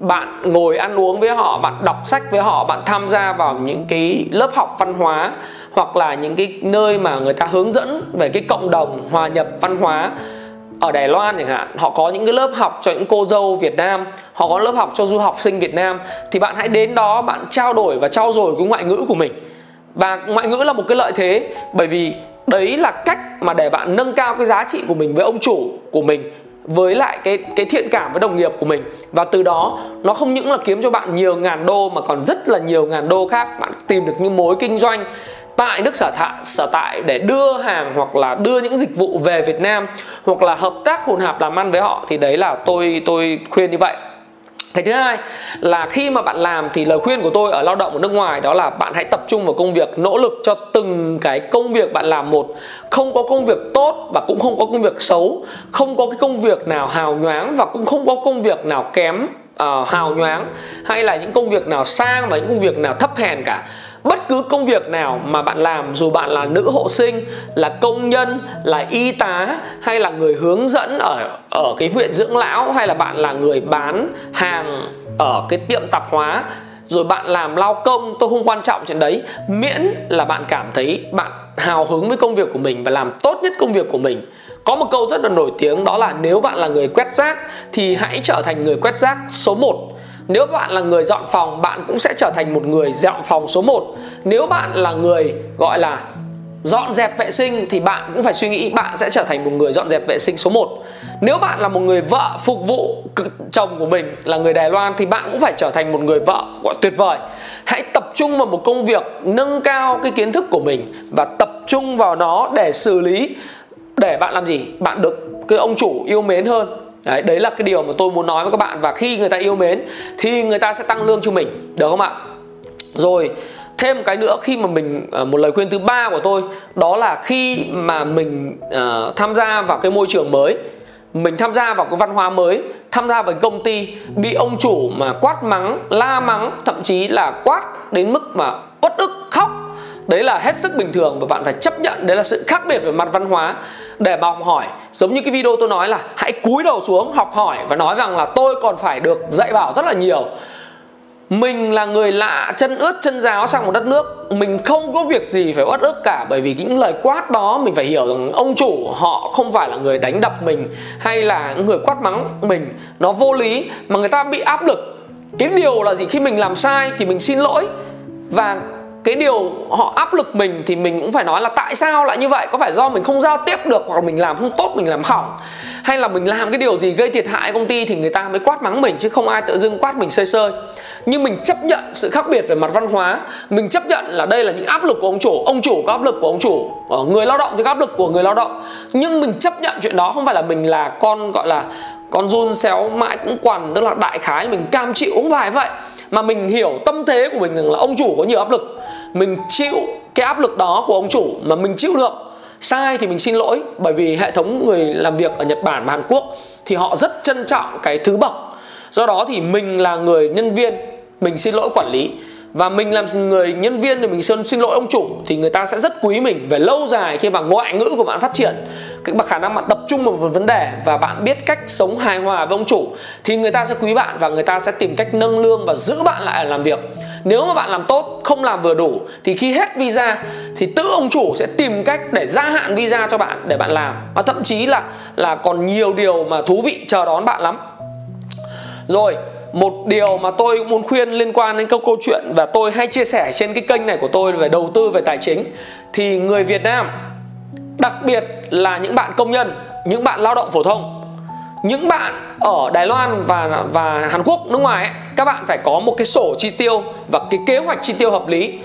bạn 0.00 0.42
ngồi 0.44 0.76
ăn 0.76 0.96
uống 0.96 1.20
với 1.20 1.30
họ, 1.30 1.58
bạn 1.58 1.74
đọc 1.84 1.96
sách 2.04 2.22
với 2.30 2.40
họ, 2.40 2.64
bạn 2.64 2.82
tham 2.86 3.08
gia 3.08 3.32
vào 3.32 3.58
những 3.58 3.84
cái 3.88 4.26
lớp 4.30 4.50
học 4.54 4.76
văn 4.78 4.94
hóa, 4.94 5.32
hoặc 5.72 5.96
là 5.96 6.14
những 6.14 6.36
cái 6.36 6.58
nơi 6.62 6.98
mà 6.98 7.18
người 7.18 7.34
ta 7.34 7.46
hướng 7.46 7.72
dẫn 7.72 8.10
về 8.12 8.28
cái 8.28 8.42
cộng 8.48 8.70
đồng 8.70 9.08
hòa 9.10 9.28
nhập 9.28 9.46
văn 9.60 9.76
hóa 9.76 10.10
ở 10.80 10.92
Đài 10.92 11.08
Loan 11.08 11.38
chẳng 11.38 11.48
hạn. 11.48 11.68
Họ 11.76 11.90
có 11.90 12.08
những 12.08 12.26
cái 12.26 12.32
lớp 12.32 12.50
học 12.54 12.80
cho 12.82 12.92
những 12.92 13.06
cô 13.06 13.26
dâu 13.26 13.56
Việt 13.56 13.76
Nam, 13.76 14.06
họ 14.32 14.48
có 14.48 14.58
lớp 14.58 14.72
học 14.72 14.90
cho 14.94 15.06
du 15.06 15.18
học 15.18 15.36
sinh 15.40 15.58
Việt 15.58 15.74
Nam. 15.74 16.00
Thì 16.30 16.38
bạn 16.38 16.54
hãy 16.56 16.68
đến 16.68 16.94
đó, 16.94 17.22
bạn 17.22 17.44
trao 17.50 17.72
đổi 17.72 17.98
và 17.98 18.08
trao 18.08 18.32
dồi 18.32 18.54
cái 18.58 18.66
ngoại 18.66 18.84
ngữ 18.84 19.04
của 19.08 19.14
mình. 19.14 19.32
Và 19.94 20.16
ngoại 20.16 20.48
ngữ 20.48 20.56
là 20.56 20.72
một 20.72 20.82
cái 20.88 20.96
lợi 20.96 21.12
thế, 21.12 21.54
bởi 21.72 21.86
vì 21.86 22.14
đấy 22.46 22.76
là 22.76 22.90
cách 22.90 23.18
mà 23.40 23.54
để 23.54 23.70
bạn 23.70 23.96
nâng 23.96 24.12
cao 24.12 24.34
cái 24.34 24.46
giá 24.46 24.64
trị 24.68 24.82
của 24.88 24.94
mình 24.94 25.14
với 25.14 25.24
ông 25.24 25.38
chủ 25.38 25.70
của 25.92 26.02
mình 26.02 26.32
với 26.64 26.94
lại 26.94 27.18
cái 27.24 27.38
cái 27.56 27.66
thiện 27.66 27.88
cảm 27.90 28.12
với 28.12 28.20
đồng 28.20 28.36
nghiệp 28.36 28.52
của 28.60 28.66
mình. 28.66 28.84
Và 29.12 29.24
từ 29.24 29.42
đó, 29.42 29.78
nó 30.02 30.14
không 30.14 30.34
những 30.34 30.50
là 30.50 30.58
kiếm 30.64 30.82
cho 30.82 30.90
bạn 30.90 31.14
nhiều 31.14 31.36
ngàn 31.36 31.66
đô, 31.66 31.88
mà 31.88 32.00
còn 32.00 32.24
rất 32.24 32.48
là 32.48 32.58
nhiều 32.58 32.86
ngàn 32.86 33.08
đô 33.08 33.28
khác. 33.28 33.48
Bạn 33.60 33.72
tìm 33.86 34.06
được 34.06 34.12
những 34.18 34.36
mối 34.36 34.56
kinh 34.58 34.78
doanh 34.78 35.04
tại 35.56 35.82
nước 35.82 35.96
sở 35.96 36.10
tại 36.18 36.40
sở 36.42 36.66
tại 36.72 37.02
để 37.06 37.18
đưa 37.18 37.58
hàng 37.58 37.92
hoặc 37.96 38.16
là 38.16 38.34
đưa 38.34 38.60
những 38.60 38.78
dịch 38.78 38.96
vụ 38.96 39.18
về 39.18 39.42
Việt 39.42 39.60
Nam 39.60 39.86
hoặc 40.24 40.42
là 40.42 40.54
hợp 40.54 40.74
tác 40.84 41.04
hùn 41.04 41.20
hạp 41.20 41.40
làm 41.40 41.58
ăn 41.58 41.70
với 41.70 41.80
họ. 41.80 42.04
Thì 42.08 42.18
đấy 42.18 42.36
là 42.36 42.54
tôi 42.66 43.02
tôi 43.06 43.40
khuyên 43.50 43.70
như 43.70 43.78
vậy 43.78 43.96
cái 44.74 44.84
thứ 44.84 44.92
hai 44.92 45.18
là 45.60 45.86
khi 45.86 46.10
mà 46.10 46.22
bạn 46.22 46.36
làm 46.36 46.68
thì 46.72 46.84
lời 46.84 46.98
khuyên 46.98 47.22
của 47.22 47.30
tôi 47.30 47.52
ở 47.52 47.62
lao 47.62 47.76
động 47.76 47.92
ở 47.92 47.98
nước 47.98 48.12
ngoài 48.12 48.40
đó 48.40 48.54
là 48.54 48.70
bạn 48.70 48.92
hãy 48.94 49.04
tập 49.04 49.24
trung 49.28 49.44
vào 49.44 49.54
công 49.54 49.74
việc, 49.74 49.98
nỗ 49.98 50.16
lực 50.16 50.32
cho 50.44 50.54
từng 50.54 51.18
cái 51.22 51.40
công 51.40 51.72
việc 51.72 51.92
bạn 51.92 52.06
làm 52.06 52.30
một. 52.30 52.54
Không 52.90 53.14
có 53.14 53.22
công 53.22 53.46
việc 53.46 53.58
tốt 53.74 54.10
và 54.14 54.20
cũng 54.28 54.40
không 54.40 54.58
có 54.58 54.66
công 54.66 54.82
việc 54.82 55.00
xấu, 55.02 55.44
không 55.70 55.96
có 55.96 56.06
cái 56.06 56.18
công 56.20 56.40
việc 56.40 56.68
nào 56.68 56.86
hào 56.86 57.14
nhoáng 57.14 57.56
và 57.56 57.64
cũng 57.64 57.86
không 57.86 58.06
có 58.06 58.14
công 58.24 58.40
việc 58.40 58.64
nào 58.64 58.90
kém 58.92 59.26
uh, 59.62 59.88
hào 59.88 60.14
nhoáng 60.14 60.46
hay 60.84 61.02
là 61.02 61.16
những 61.16 61.32
công 61.32 61.50
việc 61.50 61.66
nào 61.66 61.84
sang 61.84 62.28
và 62.28 62.36
những 62.36 62.48
công 62.48 62.60
việc 62.60 62.78
nào 62.78 62.94
thấp 62.94 63.16
hèn 63.16 63.42
cả. 63.44 63.62
Bất 64.04 64.28
cứ 64.28 64.42
công 64.42 64.66
việc 64.66 64.88
nào 64.88 65.20
mà 65.24 65.42
bạn 65.42 65.58
làm 65.58 65.94
dù 65.94 66.10
bạn 66.10 66.30
là 66.30 66.44
nữ 66.44 66.70
hộ 66.70 66.88
sinh 66.88 67.24
là 67.54 67.68
công 67.68 68.10
nhân 68.10 68.40
là 68.64 68.86
y 68.90 69.12
tá 69.12 69.56
hay 69.82 70.00
là 70.00 70.10
người 70.10 70.34
hướng 70.34 70.68
dẫn 70.68 70.98
ở 70.98 71.38
ở 71.50 71.74
cái 71.78 71.88
viện 71.88 72.14
dưỡng 72.14 72.36
lão 72.36 72.72
hay 72.72 72.86
là 72.86 72.94
bạn 72.94 73.16
là 73.16 73.32
người 73.32 73.60
bán 73.60 74.12
hàng 74.32 74.88
ở 75.18 75.42
cái 75.48 75.58
tiệm 75.58 75.82
tạp 75.90 76.10
hóa 76.10 76.42
rồi 76.86 77.04
bạn 77.04 77.26
làm 77.26 77.56
lao 77.56 77.82
công 77.84 78.14
tôi 78.20 78.28
không 78.28 78.48
quan 78.48 78.62
trọng 78.62 78.82
chuyện 78.86 78.98
đấy. 78.98 79.22
Miễn 79.48 79.94
là 80.08 80.24
bạn 80.24 80.44
cảm 80.48 80.66
thấy 80.74 81.04
bạn 81.12 81.30
hào 81.56 81.84
hứng 81.84 82.08
với 82.08 82.16
công 82.16 82.34
việc 82.34 82.48
của 82.52 82.58
mình 82.58 82.84
và 82.84 82.90
làm 82.90 83.12
tốt 83.22 83.40
nhất 83.42 83.52
công 83.58 83.72
việc 83.72 83.86
của 83.92 83.98
mình. 83.98 84.26
Có 84.64 84.76
một 84.76 84.86
câu 84.90 85.10
rất 85.10 85.20
là 85.22 85.28
nổi 85.28 85.52
tiếng 85.58 85.84
đó 85.84 85.96
là 85.96 86.14
nếu 86.20 86.40
bạn 86.40 86.56
là 86.56 86.68
người 86.68 86.88
quét 86.88 87.14
rác 87.14 87.38
thì 87.72 87.94
hãy 87.94 88.20
trở 88.22 88.42
thành 88.44 88.64
người 88.64 88.76
quét 88.76 88.98
rác 88.98 89.16
số 89.28 89.54
1 89.54 89.92
nếu 90.28 90.46
bạn 90.46 90.70
là 90.70 90.80
người 90.80 91.04
dọn 91.04 91.22
phòng, 91.32 91.62
bạn 91.62 91.84
cũng 91.88 91.98
sẽ 91.98 92.14
trở 92.16 92.30
thành 92.34 92.54
một 92.54 92.66
người 92.66 92.92
dọn 92.92 93.22
phòng 93.24 93.48
số 93.48 93.62
1 93.62 93.96
nếu 94.24 94.46
bạn 94.46 94.74
là 94.74 94.92
người, 94.92 95.34
gọi 95.58 95.78
là 95.78 96.00
dọn 96.62 96.94
dẹp 96.94 97.18
vệ 97.18 97.30
sinh 97.30 97.66
thì 97.70 97.80
bạn 97.80 98.10
cũng 98.14 98.22
phải 98.22 98.34
suy 98.34 98.48
nghĩ 98.48 98.70
bạn 98.70 98.96
sẽ 98.96 99.10
trở 99.10 99.24
thành 99.24 99.44
một 99.44 99.50
người 99.50 99.72
dọn 99.72 99.90
dẹp 99.90 100.06
vệ 100.06 100.18
sinh 100.18 100.36
số 100.36 100.50
1 100.50 100.68
nếu 101.20 101.38
bạn 101.38 101.60
là 101.60 101.68
một 101.68 101.80
người 101.80 102.00
vợ 102.00 102.38
phục 102.44 102.66
vụ 102.66 103.04
chồng 103.52 103.76
của 103.78 103.86
mình 103.86 104.16
là 104.24 104.36
người 104.36 104.52
Đài 104.52 104.70
Loan 104.70 104.92
thì 104.96 105.06
bạn 105.06 105.28
cũng 105.32 105.40
phải 105.40 105.52
trở 105.56 105.70
thành 105.70 105.92
một 105.92 106.00
người 106.00 106.20
vợ, 106.20 106.44
gọi, 106.64 106.74
tuyệt 106.80 106.92
vời. 106.96 107.18
Hãy 107.64 107.82
tập 107.94 108.12
trung 108.14 108.38
vào 108.38 108.46
một 108.46 108.64
công 108.64 108.84
việc 108.84 109.02
nâng 109.24 109.60
cao 109.60 110.00
cái 110.02 110.12
kiến 110.12 110.32
thức 110.32 110.44
của 110.50 110.60
mình 110.60 110.92
và 111.10 111.24
tập 111.24 111.50
trung 111.66 111.96
vào 111.96 112.16
nó 112.16 112.50
để 112.54 112.72
xử 112.72 113.00
lý. 113.00 113.36
Để 113.96 114.16
bạn 114.16 114.34
làm 114.34 114.46
gì? 114.46 114.60
Bạn 114.78 115.02
được 115.02 115.26
cái 115.48 115.58
ông 115.58 115.74
chủ 115.76 116.04
yêu 116.06 116.22
mến 116.22 116.46
hơn. 116.46 116.68
Đấy 117.04 117.22
đấy 117.22 117.40
là 117.40 117.50
cái 117.50 117.62
điều 117.62 117.82
mà 117.82 117.92
tôi 117.98 118.10
muốn 118.10 118.26
nói 118.26 118.44
với 118.44 118.50
các 118.50 118.56
bạn. 118.56 118.80
Và 118.80 118.92
khi 118.92 119.18
người 119.18 119.28
ta 119.28 119.36
yêu 119.36 119.56
mến 119.56 119.82
thì 120.18 120.42
người 120.42 120.58
ta 120.58 120.74
sẽ 120.74 120.84
tăng 120.84 121.02
lương 121.02 121.20
cho 121.20 121.30
mình. 121.30 121.74
Được 121.76 121.90
không 121.90 122.00
ạ? 122.00 122.12
Rồi 122.94 123.30
thêm 123.80 123.96
một 123.96 124.02
cái 124.06 124.16
nữa 124.16 124.36
khi 124.42 124.56
mà 124.56 124.66
mình 124.66 125.06
ờ, 125.12 125.24
một 125.24 125.38
lời 125.38 125.52
khuyên 125.52 125.70
thứ 125.70 125.78
ba 125.78 126.10
của 126.10 126.20
tôi 126.24 126.42
đó 126.74 126.96
là 126.96 127.20
khi 127.22 127.64
mà 127.70 128.04
mình 128.04 128.58
uh, 128.66 129.16
tham 129.16 129.34
gia 129.34 129.62
vào 129.62 129.78
cái 129.78 129.90
môi 129.90 130.06
trường 130.08 130.30
mới 130.30 130.56
mình 131.14 131.36
tham 131.36 131.54
gia 131.54 131.74
vào 131.74 131.86
cái 131.90 131.96
văn 131.96 132.10
hóa 132.10 132.30
mới 132.30 132.62
tham 132.90 133.08
gia 133.08 133.22
vào 133.22 133.32
cái 133.32 133.40
công 133.42 133.62
ty 133.62 133.88
bị 134.16 134.34
ông 134.34 134.56
chủ 134.58 134.90
mà 134.96 135.12
quát 135.20 135.44
mắng 135.44 135.78
la 135.90 136.20
mắng 136.20 136.50
thậm 136.64 136.82
chí 136.82 137.08
là 137.08 137.32
quát 137.44 137.92
đến 137.92 138.12
mức 138.12 138.36
mà 138.36 138.52
uất 138.82 138.96
ức 138.96 139.10
khóc 139.30 139.50
đấy 140.10 140.24
là 140.24 140.38
hết 140.38 140.56
sức 140.56 140.76
bình 140.76 140.92
thường 140.92 141.20
và 141.20 141.26
bạn 141.26 141.44
phải 141.44 141.54
chấp 141.60 141.80
nhận 141.80 142.06
đấy 142.06 142.16
là 142.16 142.22
sự 142.22 142.44
khác 142.46 142.62
biệt 142.68 142.78
về 142.78 142.92
mặt 142.92 143.08
văn 143.12 143.26
hóa. 143.26 143.54
Để 143.98 144.16
mà 144.16 144.28
học 144.28 144.38
hỏi 144.44 144.66
giống 144.92 145.14
như 145.14 145.20
cái 145.24 145.32
video 145.32 145.56
tôi 145.60 145.68
nói 145.68 145.88
là 145.88 146.00
hãy 146.16 146.32
cúi 146.32 146.62
đầu 146.62 146.80
xuống 146.80 147.12
học 147.12 147.30
hỏi 147.34 147.58
và 147.68 147.76
nói 147.76 147.94
rằng 147.94 148.16
là 148.16 148.26
tôi 148.26 148.54
còn 148.62 148.76
phải 148.76 149.00
được 149.00 149.18
dạy 149.28 149.52
bảo 149.52 149.72
rất 149.76 149.84
là 149.84 149.92
nhiều 149.92 150.26
mình 151.30 151.72
là 151.72 151.84
người 151.84 152.12
lạ, 152.12 152.52
chân 152.56 152.78
ướt, 152.78 152.92
chân 153.02 153.20
giáo 153.20 153.46
sang 153.46 153.64
một 153.64 153.72
đất 153.72 153.86
nước. 153.86 154.26
Mình 154.30 154.58
không 154.64 154.94
có 154.94 155.04
việc 155.04 155.30
gì 155.30 155.52
phải 155.52 155.64
uất 155.64 155.80
ức 155.80 155.96
cả, 156.04 156.26
bởi 156.28 156.40
vì 156.40 156.54
những 156.54 156.78
lời 156.78 156.94
quát 157.02 157.30
đó 157.30 157.58
mình 157.58 157.74
phải 157.74 157.84
hiểu 157.84 158.06
rằng 158.06 158.32
ông 158.32 158.54
chủ 158.54 158.90
họ 158.94 159.30
không 159.32 159.52
phải 159.52 159.68
là 159.68 159.76
người 159.76 159.98
đánh 159.98 160.20
đập 160.20 160.42
mình 160.42 160.68
hay 160.98 161.22
là 161.22 161.54
người 161.66 161.78
quát 161.78 162.02
mắng 162.02 162.24
mình. 162.40 162.78
Nó 163.00 163.12
vô 163.12 163.32
lý 163.32 163.70
mà 163.88 163.98
người 163.98 164.08
ta 164.08 164.24
bị 164.24 164.40
áp 164.40 164.66
lực. 164.66 164.98
Cái 165.38 165.48
điều 165.48 165.82
là 165.82 165.94
gì? 165.94 166.06
Khi 166.06 166.20
mình 166.20 166.38
làm 166.38 166.56
sai 166.56 166.92
thì 166.98 167.06
mình 167.06 167.20
xin 167.20 167.38
lỗi. 167.38 167.66
Và 168.30 168.60
cái 169.04 169.14
điều 169.14 169.50
họ 169.70 169.92
áp 169.96 170.14
lực 170.14 170.36
mình 170.36 170.62
thì 170.66 170.76
mình 170.76 171.00
cũng 171.00 171.12
phải 171.12 171.24
nói 171.24 171.40
là 171.40 171.50
tại 171.56 171.74
sao 171.74 172.04
lại 172.04 172.18
như 172.18 172.28
vậy? 172.28 172.46
Có 172.52 172.58
phải 172.58 172.72
do 172.72 172.88
mình 172.88 173.02
không 173.02 173.20
giao 173.20 173.36
tiếp 173.46 173.66
được 173.66 173.82
hoặc 173.86 173.94
là 173.94 174.00
mình 174.00 174.20
làm 174.20 174.36
không 174.36 174.50
tốt, 174.56 174.72
mình 174.76 174.88
làm 174.88 175.02
hỏng? 175.04 175.36
Hay 175.82 175.98
là 175.98 176.08
mình 176.08 176.26
làm 176.28 176.50
cái 176.50 176.58
điều 176.58 176.78
gì 176.78 176.90
gây 176.90 177.10
thiệt 177.10 177.28
hại 177.28 177.52
công 177.52 177.66
ty 177.66 177.84
thì 177.84 177.96
người 177.96 178.10
ta 178.10 178.28
mới 178.28 178.40
quát 178.40 178.62
mắng 178.62 178.80
mình 178.80 178.96
chứ 178.98 179.08
không 179.08 179.28
ai 179.28 179.42
tự 179.42 179.58
dưng 179.58 179.78
quát 179.78 179.96
mình 179.96 180.10
sơi 180.10 180.26
sơi? 180.26 180.52
Nhưng 181.06 181.22
mình 181.22 181.36
chấp 181.44 181.64
nhận 181.64 181.80
sự 181.94 182.10
khác 182.10 182.24
biệt 182.30 182.44
về 182.48 182.54
mặt 182.54 182.70
văn 182.74 182.86
hóa. 182.86 183.20
Mình 183.50 183.68
chấp 183.68 183.86
nhận 183.86 184.04
là 184.08 184.26
đây 184.26 184.44
là 184.44 184.52
những 184.52 184.66
áp 184.66 184.84
lực 184.84 184.98
của 185.00 185.08
ông 185.08 185.18
chủ 185.18 185.44
ông 185.46 185.62
chủ 185.62 185.82
có 185.86 185.92
áp 185.92 186.02
lực 186.02 186.18
của 186.20 186.26
ông 186.26 186.38
chủ 186.40 186.70
ờ, 186.88 187.04
người 187.04 187.26
lao 187.26 187.38
động 187.38 187.54
thì 187.56 187.62
có 187.62 187.70
áp 187.70 187.78
lực 187.78 187.96
của 187.96 188.08
người 188.08 188.22
lao 188.22 188.34
động. 188.34 188.62
Nhưng 188.92 189.20
mình 189.20 189.32
chấp 189.40 189.62
nhận 189.62 189.76
chuyện 189.82 189.96
đó 189.96 190.12
không 190.12 190.26
phải 190.26 190.34
là 190.34 190.42
mình 190.42 190.70
là 190.70 190.88
con, 191.00 191.32
gọi 191.32 191.46
là, 191.46 191.64
con 192.10 192.28
run 192.28 192.54
xéo 192.54 192.88
mãi 192.88 193.18
cũng 193.24 193.38
quằn, 193.42 193.72
tức 193.74 193.80
là 193.80 193.94
đại 193.94 194.18
khái 194.18 194.48
mình 194.48 194.66
cam 194.70 194.94
chịu 194.94 195.10
cũng 195.14 195.30
phải 195.30 195.50
vậy 195.50 195.68
mà 196.10 196.22
mình 196.22 196.48
hiểu 196.48 196.78
tâm 196.86 197.04
thế 197.06 197.28
của 197.32 197.38
mình 197.38 197.54
rằng 197.56 197.70
là 197.70 197.78
ông 197.78 197.96
chủ 197.96 198.14
có 198.18 198.24
nhiều 198.24 198.38
áp 198.38 198.50
lực. 198.50 198.78
Mình 199.14 199.36
chịu 199.48 199.74
cái 200.14 200.26
áp 200.26 200.38
lực 200.38 200.58
đó 200.58 200.84
của 200.86 200.94
ông 200.94 201.08
chủ 201.08 201.34
mà 201.42 201.56
mình 201.56 201.74
chịu 201.76 201.96
được. 201.96 202.12
Sai 202.60 202.98
thì 202.98 203.06
mình 203.06 203.18
xin 203.18 203.34
lỗi, 203.34 203.62
bởi 203.78 203.92
vì 203.92 204.16
hệ 204.16 204.30
thống 204.30 204.66
người 204.66 204.78
làm 204.78 205.16
việc 205.16 205.32
ở 205.38 205.44
Nhật 205.44 205.58
Bản 205.64 205.84
và 205.86 205.92
Hàn 205.92 206.02
Quốc 206.08 206.36
thì 206.64 206.76
họ 206.76 206.96
rất 206.96 207.20
trân 207.22 207.44
trọng 207.46 207.78
cái 207.82 207.98
thứ 207.98 208.16
bậc. 208.16 208.32
Do 208.90 209.06
đó 209.06 209.24
thì 209.28 209.40
mình 209.40 209.80
là 209.80 209.96
người 209.96 210.28
nhân 210.28 210.54
viên, 210.54 210.74
mình 211.20 211.38
xin 211.38 211.54
lỗi 211.54 211.68
quản 211.74 211.90
lý 211.92 212.10
và 212.52 212.68
mình 212.68 212.92
làm 212.92 213.28
người 213.28 213.52
nhân 213.52 213.80
viên 213.80 214.00
thì 214.00 214.06
mình 214.06 214.22
xin 214.22 214.44
xin 214.44 214.60
lỗi 214.60 214.74
ông 214.74 214.86
chủ, 214.90 215.16
thì 215.26 215.36
người 215.36 215.50
ta 215.50 215.66
sẽ 215.66 215.78
rất 215.78 215.92
quý 216.02 216.20
mình 216.20 216.46
về 216.48 216.58
lâu 216.58 216.86
dài 216.86 217.18
khi 217.18 217.30
mà 217.30 217.40
ngoại 217.40 217.74
ngữ 217.74 217.90
của 217.96 218.04
bạn 218.04 218.20
phát 218.20 218.32
triển. 218.32 218.54
Cái 219.04 219.14
khả 219.26 219.38
năng 219.38 219.54
bạn 219.54 219.64
tập 219.68 219.78
trung 219.88 220.04
vào 220.04 220.16
một 220.16 220.28
vấn 220.28 220.46
đề 220.46 220.68
và 220.84 220.96
bạn 220.96 221.24
biết 221.24 221.46
cách 221.46 221.58
sống 221.66 221.98
hài 221.98 222.18
hòa 222.18 222.46
với 222.46 222.58
ông 222.58 222.66
chủ, 222.66 222.88
thì 223.24 223.36
người 223.36 223.50
ta 223.50 223.64
sẽ 223.64 223.74
quý 223.80 223.94
bạn 223.94 224.16
và 224.20 224.28
người 224.28 224.42
ta 224.42 224.60
sẽ 224.60 224.72
tìm 224.72 224.96
cách 224.96 225.14
nâng 225.14 225.38
lương 225.38 225.64
và 225.66 225.74
giữ 225.74 226.02
bạn 226.02 226.22
lại 226.22 226.46
làm 226.46 226.62
việc. 226.62 226.78
Nếu 227.24 227.46
mà 227.46 227.54
bạn 227.54 227.70
làm 227.70 227.84
tốt, 227.88 228.20
không 228.24 228.44
làm 228.44 228.62
vừa 228.62 228.74
đủ, 228.74 229.00
thì 229.24 229.36
khi 229.36 229.52
hết 229.52 229.76
visa, 229.76 230.22
thì 230.56 230.66
tự 230.66 230.88
ông 230.90 231.10
chủ 231.10 231.34
sẽ 231.36 231.46
tìm 231.46 231.84
cách 231.84 232.00
để 232.12 232.26
gia 232.26 232.42
hạn 232.42 232.74
visa 232.74 233.08
cho 233.10 233.18
bạn, 233.18 233.42
để 233.46 233.56
bạn 233.56 233.70
làm. 233.70 233.94
Và 234.14 234.22
thậm 234.22 234.44
chí 234.44 234.66
là 234.66 234.82
là 235.16 235.34
còn 235.34 235.66
nhiều 235.66 235.92
điều 235.92 236.24
mà 236.24 236.42
thú 236.42 236.62
vị 236.64 236.84
chờ 236.88 237.04
đón 237.04 237.24
bạn 237.24 237.42
lắm. 237.42 237.58
Rồi 238.88 239.16
một 239.52 239.86
điều 239.86 240.18
mà 240.18 240.30
tôi 240.30 240.58
cũng 240.58 240.68
muốn 240.68 240.82
khuyên 240.82 241.08
liên 241.08 241.32
quan 241.32 241.56
đến 241.56 241.68
câu 241.68 241.80
câu 241.86 241.96
chuyện 242.00 242.24
và 242.36 242.46
tôi 242.46 242.72
hay 242.72 242.86
chia 242.86 243.04
sẻ 243.04 243.32
trên 243.34 243.54
cái 243.54 243.64
kênh 243.68 243.86
này 243.86 243.98
của 244.00 244.08
tôi 244.08 244.32
về 244.32 244.48
đầu 244.48 244.70
tư 244.74 244.90
về 244.90 245.00
tài 245.00 245.18
chính 245.18 245.44
thì 245.92 246.18
người 246.18 246.44
Việt 246.44 246.62
Nam 246.62 246.90
đặc 247.78 247.94
biệt 248.04 248.24
là 248.50 248.78
những 248.78 248.94
bạn 248.94 249.12
công 249.16 249.30
nhân 249.30 249.54
những 249.86 250.04
bạn 250.04 250.20
lao 250.20 250.34
động 250.34 250.50
phổ 250.52 250.62
thông 250.62 251.00
những 251.62 251.88
bạn 251.88 252.36
ở 252.40 252.70
Đài 252.74 252.86
Loan 252.86 253.24
và 253.26 253.64
và 253.72 254.08
Hàn 254.10 254.22
Quốc 254.24 254.46
nước 254.46 254.58
ngoài 254.60 254.84
ấy, 254.84 254.94
các 255.16 255.24
bạn 255.24 255.44
phải 255.46 255.58
có 255.64 255.80
một 255.80 255.94
cái 255.96 256.06
sổ 256.06 256.34
chi 256.38 256.50
tiêu 256.50 256.82
và 257.12 257.20
cái 257.30 257.40
kế 257.46 257.58
hoạch 257.58 257.78
chi 257.82 257.94
tiêu 257.98 258.10
hợp 258.10 258.28
lý 258.28 258.58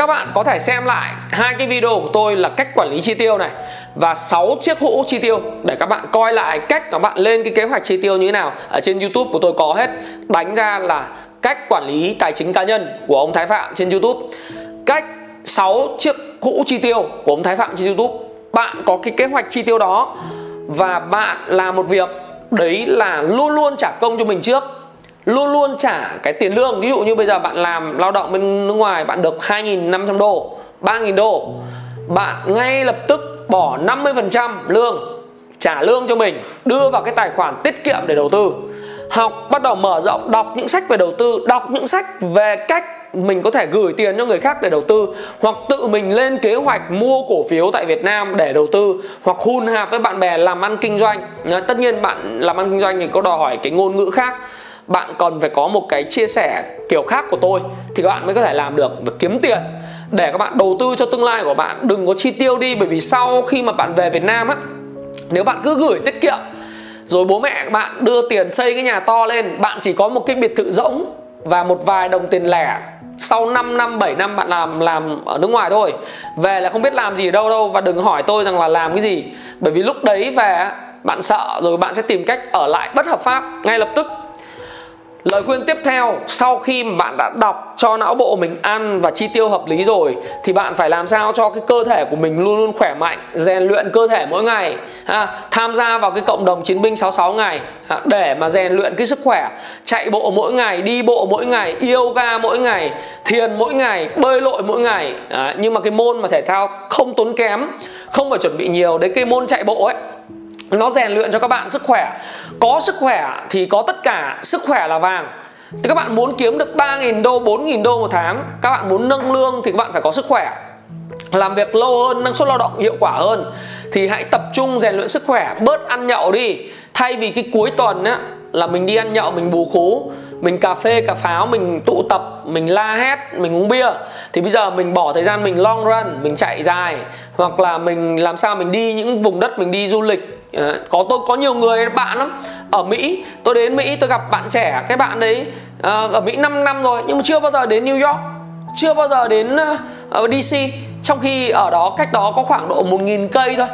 các 0.00 0.06
bạn 0.06 0.32
có 0.34 0.44
thể 0.44 0.58
xem 0.58 0.84
lại 0.84 1.14
hai 1.30 1.54
cái 1.58 1.66
video 1.66 2.00
của 2.00 2.10
tôi 2.12 2.36
là 2.36 2.48
cách 2.48 2.68
quản 2.74 2.90
lý 2.90 3.00
chi 3.00 3.14
tiêu 3.14 3.38
này 3.38 3.50
và 3.94 4.14
6 4.14 4.56
chiếc 4.60 4.78
hũ 4.78 5.04
chi 5.06 5.18
tiêu 5.18 5.40
để 5.64 5.76
các 5.80 5.86
bạn 5.86 6.06
coi 6.12 6.32
lại 6.32 6.58
cách 6.58 6.90
các 6.90 6.98
bạn 6.98 7.18
lên 7.18 7.44
cái 7.44 7.52
kế 7.56 7.64
hoạch 7.64 7.84
chi 7.84 7.96
tiêu 8.02 8.16
như 8.16 8.26
thế 8.26 8.32
nào 8.32 8.52
ở 8.68 8.80
trên 8.80 9.00
YouTube 9.00 9.30
của 9.32 9.38
tôi 9.38 9.52
có 9.58 9.74
hết. 9.76 9.90
Đánh 10.28 10.54
ra 10.54 10.78
là 10.78 11.08
cách 11.42 11.68
quản 11.68 11.86
lý 11.86 12.14
tài 12.14 12.32
chính 12.32 12.52
cá 12.52 12.62
nhân 12.62 12.88
của 13.06 13.18
ông 13.18 13.32
Thái 13.32 13.46
Phạm 13.46 13.74
trên 13.74 13.90
YouTube. 13.90 14.36
Cách 14.86 15.04
6 15.44 15.88
chiếc 15.98 16.16
hũ 16.40 16.62
chi 16.66 16.78
tiêu 16.78 17.02
của 17.24 17.32
ông 17.32 17.42
Thái 17.42 17.56
Phạm 17.56 17.76
trên 17.76 17.86
YouTube. 17.86 18.24
Bạn 18.52 18.82
có 18.86 18.98
cái 19.02 19.14
kế 19.16 19.26
hoạch 19.26 19.46
chi 19.50 19.62
tiêu 19.62 19.78
đó 19.78 20.16
và 20.66 20.98
bạn 20.98 21.36
làm 21.46 21.76
một 21.76 21.88
việc. 21.88 22.08
Đấy 22.50 22.84
là 22.86 23.22
luôn 23.22 23.50
luôn 23.50 23.76
trả 23.76 23.90
công 24.00 24.18
cho 24.18 24.24
mình 24.24 24.40
trước 24.40 24.79
luôn 25.24 25.52
luôn 25.52 25.76
trả 25.78 26.10
cái 26.22 26.32
tiền 26.32 26.54
lương. 26.54 26.80
Ví 26.80 26.88
dụ 26.88 26.98
như 26.98 27.14
bây 27.14 27.26
giờ 27.26 27.38
bạn 27.38 27.56
làm 27.56 27.98
lao 27.98 28.10
động 28.10 28.32
bên 28.32 28.66
nước 28.66 28.74
ngoài, 28.74 29.04
bạn 29.04 29.22
được 29.22 29.38
2.500 29.40 30.18
đô 30.18 30.52
3.000 30.82 31.14
đô, 31.14 31.48
bạn 32.08 32.54
ngay 32.54 32.84
lập 32.84 32.96
tức 33.08 33.46
bỏ 33.48 33.78
50% 33.78 34.50
lương, 34.68 35.22
trả 35.58 35.82
lương 35.82 36.06
cho 36.06 36.14
mình, 36.14 36.40
đưa 36.64 36.90
vào 36.90 37.02
cái 37.02 37.14
tài 37.14 37.30
khoản 37.36 37.54
tiết 37.64 37.84
kiệm 37.84 37.98
để 38.06 38.14
đầu 38.14 38.28
tư. 38.28 38.50
Học, 39.10 39.32
bắt 39.50 39.62
đầu 39.62 39.74
mở 39.74 40.00
rộng, 40.04 40.30
đọc 40.30 40.52
những 40.56 40.68
sách 40.68 40.88
về 40.88 40.96
đầu 40.96 41.12
tư, 41.18 41.44
đọc 41.48 41.70
những 41.70 41.86
sách 41.86 42.06
về 42.20 42.56
cách 42.68 43.14
mình 43.14 43.42
có 43.42 43.50
thể 43.50 43.66
gửi 43.66 43.92
tiền 43.96 44.16
cho 44.18 44.26
người 44.26 44.40
khác 44.40 44.62
để 44.62 44.70
đầu 44.70 44.80
tư, 44.88 45.08
hoặc 45.40 45.56
tự 45.68 45.86
mình 45.86 46.14
lên 46.14 46.38
kế 46.38 46.54
hoạch 46.54 46.90
mua 46.90 47.22
cổ 47.28 47.44
phiếu 47.50 47.70
tại 47.72 47.86
Việt 47.86 48.04
Nam 48.04 48.36
để 48.36 48.52
đầu 48.52 48.66
tư, 48.72 48.94
hoặc 49.22 49.36
hùn 49.36 49.66
hạp 49.66 49.90
với 49.90 49.98
bạn 49.98 50.20
bè 50.20 50.38
làm 50.38 50.64
ăn 50.64 50.76
kinh 50.76 50.98
doanh. 50.98 51.20
Tất 51.68 51.78
nhiên 51.78 52.02
bạn 52.02 52.40
làm 52.40 52.56
ăn 52.56 52.70
kinh 52.70 52.80
doanh 52.80 53.00
thì 53.00 53.08
có 53.12 53.20
đòi 53.20 53.38
hỏi 53.38 53.58
cái 53.62 53.72
ngôn 53.72 53.96
ngữ 53.96 54.10
khác 54.10 54.34
bạn 54.90 55.14
cần 55.18 55.40
phải 55.40 55.50
có 55.50 55.68
một 55.68 55.86
cái 55.88 56.04
chia 56.04 56.26
sẻ 56.26 56.64
kiểu 56.88 57.02
khác 57.02 57.24
của 57.30 57.36
tôi 57.42 57.60
thì 57.94 58.02
các 58.02 58.08
bạn 58.08 58.26
mới 58.26 58.34
có 58.34 58.42
thể 58.42 58.54
làm 58.54 58.76
được 58.76 58.92
và 59.04 59.12
kiếm 59.18 59.38
tiền. 59.42 59.58
Để 60.10 60.32
các 60.32 60.38
bạn 60.38 60.58
đầu 60.58 60.76
tư 60.80 60.94
cho 60.98 61.06
tương 61.06 61.24
lai 61.24 61.44
của 61.44 61.54
bạn, 61.54 61.78
đừng 61.82 62.06
có 62.06 62.14
chi 62.18 62.30
tiêu 62.30 62.58
đi, 62.58 62.74
bởi 62.74 62.88
vì 62.88 63.00
sau 63.00 63.42
khi 63.42 63.62
mà 63.62 63.72
bạn 63.72 63.94
về 63.94 64.10
Việt 64.10 64.22
Nam 64.22 64.48
á, 64.48 64.56
nếu 65.30 65.44
bạn 65.44 65.60
cứ 65.64 65.74
gửi 65.74 66.00
tiết 66.04 66.20
kiệm, 66.20 66.38
rồi 67.06 67.24
bố 67.24 67.40
mẹ 67.40 67.70
bạn 67.70 68.04
đưa 68.04 68.28
tiền 68.28 68.50
xây 68.50 68.74
cái 68.74 68.82
nhà 68.82 69.00
to 69.00 69.26
lên, 69.26 69.60
bạn 69.60 69.78
chỉ 69.80 69.92
có 69.92 70.08
một 70.08 70.26
cái 70.26 70.36
biệt 70.36 70.56
thự 70.56 70.70
rỗng 70.70 71.04
và 71.44 71.64
một 71.64 71.86
vài 71.86 72.08
đồng 72.08 72.26
tiền 72.26 72.44
lẻ 72.44 72.78
sau 73.18 73.46
5 73.46 73.76
năm 73.76 73.98
7 73.98 74.14
năm 74.14 74.36
bạn 74.36 74.48
làm 74.48 74.80
làm 74.80 75.24
ở 75.24 75.38
nước 75.38 75.50
ngoài 75.50 75.70
thôi. 75.70 75.92
Về 76.36 76.60
là 76.60 76.70
không 76.70 76.82
biết 76.82 76.94
làm 76.94 77.16
gì 77.16 77.28
ở 77.28 77.30
đâu 77.30 77.50
đâu 77.50 77.68
và 77.68 77.80
đừng 77.80 78.02
hỏi 78.02 78.22
tôi 78.22 78.44
rằng 78.44 78.60
là 78.60 78.68
làm 78.68 78.92
cái 78.92 79.00
gì. 79.00 79.24
Bởi 79.60 79.72
vì 79.72 79.82
lúc 79.82 80.04
đấy 80.04 80.34
về 80.36 80.70
bạn 81.04 81.22
sợ 81.22 81.60
rồi 81.62 81.76
bạn 81.76 81.94
sẽ 81.94 82.02
tìm 82.02 82.24
cách 82.24 82.40
ở 82.52 82.66
lại 82.66 82.90
bất 82.94 83.06
hợp 83.06 83.20
pháp 83.20 83.44
ngay 83.64 83.78
lập 83.78 83.88
tức. 83.94 84.06
Lời 85.24 85.42
khuyên 85.42 85.64
tiếp 85.66 85.76
theo 85.84 86.18
sau 86.26 86.58
khi 86.58 86.82
bạn 86.82 87.14
đã 87.18 87.30
đọc 87.40 87.74
cho 87.76 87.96
não 87.96 88.14
bộ 88.14 88.36
mình 88.36 88.56
ăn 88.62 89.00
và 89.00 89.10
chi 89.10 89.28
tiêu 89.34 89.48
hợp 89.48 89.66
lý 89.66 89.84
rồi 89.84 90.16
thì 90.44 90.52
bạn 90.52 90.74
phải 90.74 90.90
làm 90.90 91.06
sao 91.06 91.32
cho 91.32 91.50
cái 91.50 91.62
cơ 91.66 91.84
thể 91.84 92.04
của 92.04 92.16
mình 92.16 92.44
luôn 92.44 92.56
luôn 92.56 92.72
khỏe 92.78 92.94
mạnh, 92.94 93.18
rèn 93.34 93.62
luyện 93.62 93.90
cơ 93.92 94.08
thể 94.08 94.26
mỗi 94.30 94.42
ngày, 94.42 94.76
ha, 95.06 95.26
tham 95.50 95.74
gia 95.74 95.98
vào 95.98 96.10
cái 96.10 96.20
cộng 96.26 96.44
đồng 96.44 96.62
chiến 96.62 96.82
binh 96.82 96.96
66 96.96 97.32
ngày 97.32 97.60
ha, 97.88 98.00
để 98.04 98.34
mà 98.34 98.50
rèn 98.50 98.72
luyện 98.72 98.94
cái 98.96 99.06
sức 99.06 99.18
khỏe, 99.24 99.48
chạy 99.84 100.10
bộ 100.10 100.30
mỗi 100.30 100.52
ngày, 100.52 100.82
đi 100.82 101.02
bộ 101.02 101.26
mỗi 101.30 101.46
ngày, 101.46 101.76
yoga 101.92 102.38
mỗi 102.38 102.58
ngày, 102.58 102.90
thiền 103.24 103.58
mỗi 103.58 103.74
ngày, 103.74 104.08
bơi 104.16 104.40
lội 104.40 104.62
mỗi 104.62 104.80
ngày. 104.80 105.14
À, 105.28 105.54
nhưng 105.58 105.74
mà 105.74 105.80
cái 105.80 105.90
môn 105.90 106.20
mà 106.22 106.28
thể 106.28 106.42
thao 106.42 106.68
không 106.88 107.14
tốn 107.14 107.36
kém, 107.36 107.66
không 108.10 108.30
phải 108.30 108.38
chuẩn 108.38 108.56
bị 108.56 108.68
nhiều 108.68 108.98
đấy 108.98 109.12
cái 109.14 109.24
môn 109.24 109.46
chạy 109.46 109.64
bộ 109.64 109.84
ấy 109.84 109.94
nó 110.70 110.90
rèn 110.90 111.12
luyện 111.12 111.32
cho 111.32 111.38
các 111.38 111.48
bạn 111.48 111.70
sức 111.70 111.82
khỏe. 111.82 112.20
Có 112.60 112.80
sức 112.82 112.94
khỏe 112.98 113.44
thì 113.50 113.66
có 113.66 113.84
tất 113.86 114.02
cả, 114.02 114.38
sức 114.42 114.62
khỏe 114.66 114.86
là 114.88 114.98
vàng. 114.98 115.28
Thì 115.72 115.88
các 115.88 115.94
bạn 115.94 116.14
muốn 116.14 116.36
kiếm 116.36 116.58
được 116.58 116.74
3.000 116.76 117.22
đô 117.22 117.40
4.000 117.40 117.82
đô 117.82 117.98
một 117.98 118.08
tháng, 118.10 118.44
các 118.62 118.70
bạn 118.70 118.88
muốn 118.88 119.08
nâng 119.08 119.32
lương 119.32 119.60
thì 119.64 119.72
các 119.72 119.76
bạn 119.76 119.92
phải 119.92 120.02
có 120.02 120.12
sức 120.12 120.24
khỏe. 120.28 120.50
Làm 121.32 121.54
việc 121.54 121.74
lâu 121.74 122.04
hơn, 122.04 122.24
năng 122.24 122.34
suất 122.34 122.48
lao 122.48 122.58
động 122.58 122.78
hiệu 122.78 122.96
quả 123.00 123.12
hơn 123.12 123.52
thì 123.92 124.08
hãy 124.08 124.24
tập 124.24 124.42
trung 124.52 124.80
rèn 124.80 124.94
luyện 124.94 125.08
sức 125.08 125.22
khỏe. 125.26 125.54
Bớt 125.60 125.88
ăn 125.88 126.06
nhậu 126.06 126.32
đi. 126.32 126.58
Thay 126.94 127.16
vì 127.16 127.30
cái 127.30 127.44
cuối 127.52 127.70
tuần 127.76 128.04
á, 128.04 128.18
là 128.52 128.66
mình 128.66 128.86
đi 128.86 128.96
ăn 128.96 129.12
nhậu, 129.12 129.30
mình 129.30 129.50
bù 129.50 129.70
khú 129.72 130.12
mình 130.40 130.58
cà 130.58 130.74
phê 130.74 131.00
cà 131.00 131.14
pháo 131.14 131.46
mình 131.46 131.80
tụ 131.86 132.02
tập 132.10 132.22
mình 132.44 132.74
la 132.74 132.94
hét 132.94 133.18
mình 133.38 133.54
uống 133.54 133.68
bia. 133.68 133.86
Thì 134.32 134.40
bây 134.40 134.50
giờ 134.50 134.70
mình 134.70 134.94
bỏ 134.94 135.12
thời 135.12 135.24
gian 135.24 135.44
mình 135.44 135.58
long 135.58 135.84
run 135.84 136.22
mình 136.22 136.36
chạy 136.36 136.62
dài. 136.62 136.96
Hoặc 137.36 137.60
là 137.60 137.78
mình 137.78 138.22
làm 138.22 138.36
sao 138.36 138.56
mình 138.56 138.72
đi 138.72 138.94
những 138.94 139.22
vùng 139.22 139.40
đất 139.40 139.58
mình 139.58 139.70
đi 139.70 139.88
du 139.88 140.02
lịch. 140.02 140.42
Ờ, 140.52 140.78
có 140.88 141.04
tôi 141.08 141.18
có 141.28 141.36
nhiều 141.36 141.54
người 141.54 141.88
bạn 141.88 142.18
lắm. 142.18 142.42
Ở 142.70 142.82
Mỹ 142.82 143.24
tôi 143.44 143.54
đến 143.54 143.76
Mỹ 143.76 143.96
tôi 143.96 144.08
gặp 144.08 144.30
bạn 144.30 144.48
trẻ 144.50 144.82
cái 144.88 144.96
bạn 144.96 145.20
đấy 145.20 145.46
ờ, 145.82 146.08
ở 146.12 146.20
Mỹ 146.20 146.36
5 146.36 146.64
năm 146.64 146.82
rồi 146.82 147.02
nhưng 147.06 147.16
mà 147.16 147.22
chưa 147.22 147.40
bao 147.40 147.50
giờ 147.50 147.66
đến 147.66 147.84
New 147.84 148.06
York 148.06 148.18
chưa 148.74 148.94
bao 148.94 149.08
giờ 149.08 149.28
đến 149.28 149.56
ờ, 149.56 149.76
uh, 150.24 150.30
DC 150.30 150.56
trong 151.02 151.18
khi 151.22 151.50
ở 151.50 151.70
đó 151.70 151.94
cách 151.98 152.12
đó 152.12 152.32
có 152.36 152.42
khoảng 152.42 152.68
độ 152.68 152.84
1.000 152.84 153.28
cây 153.28 153.54
thôi. 153.56 153.66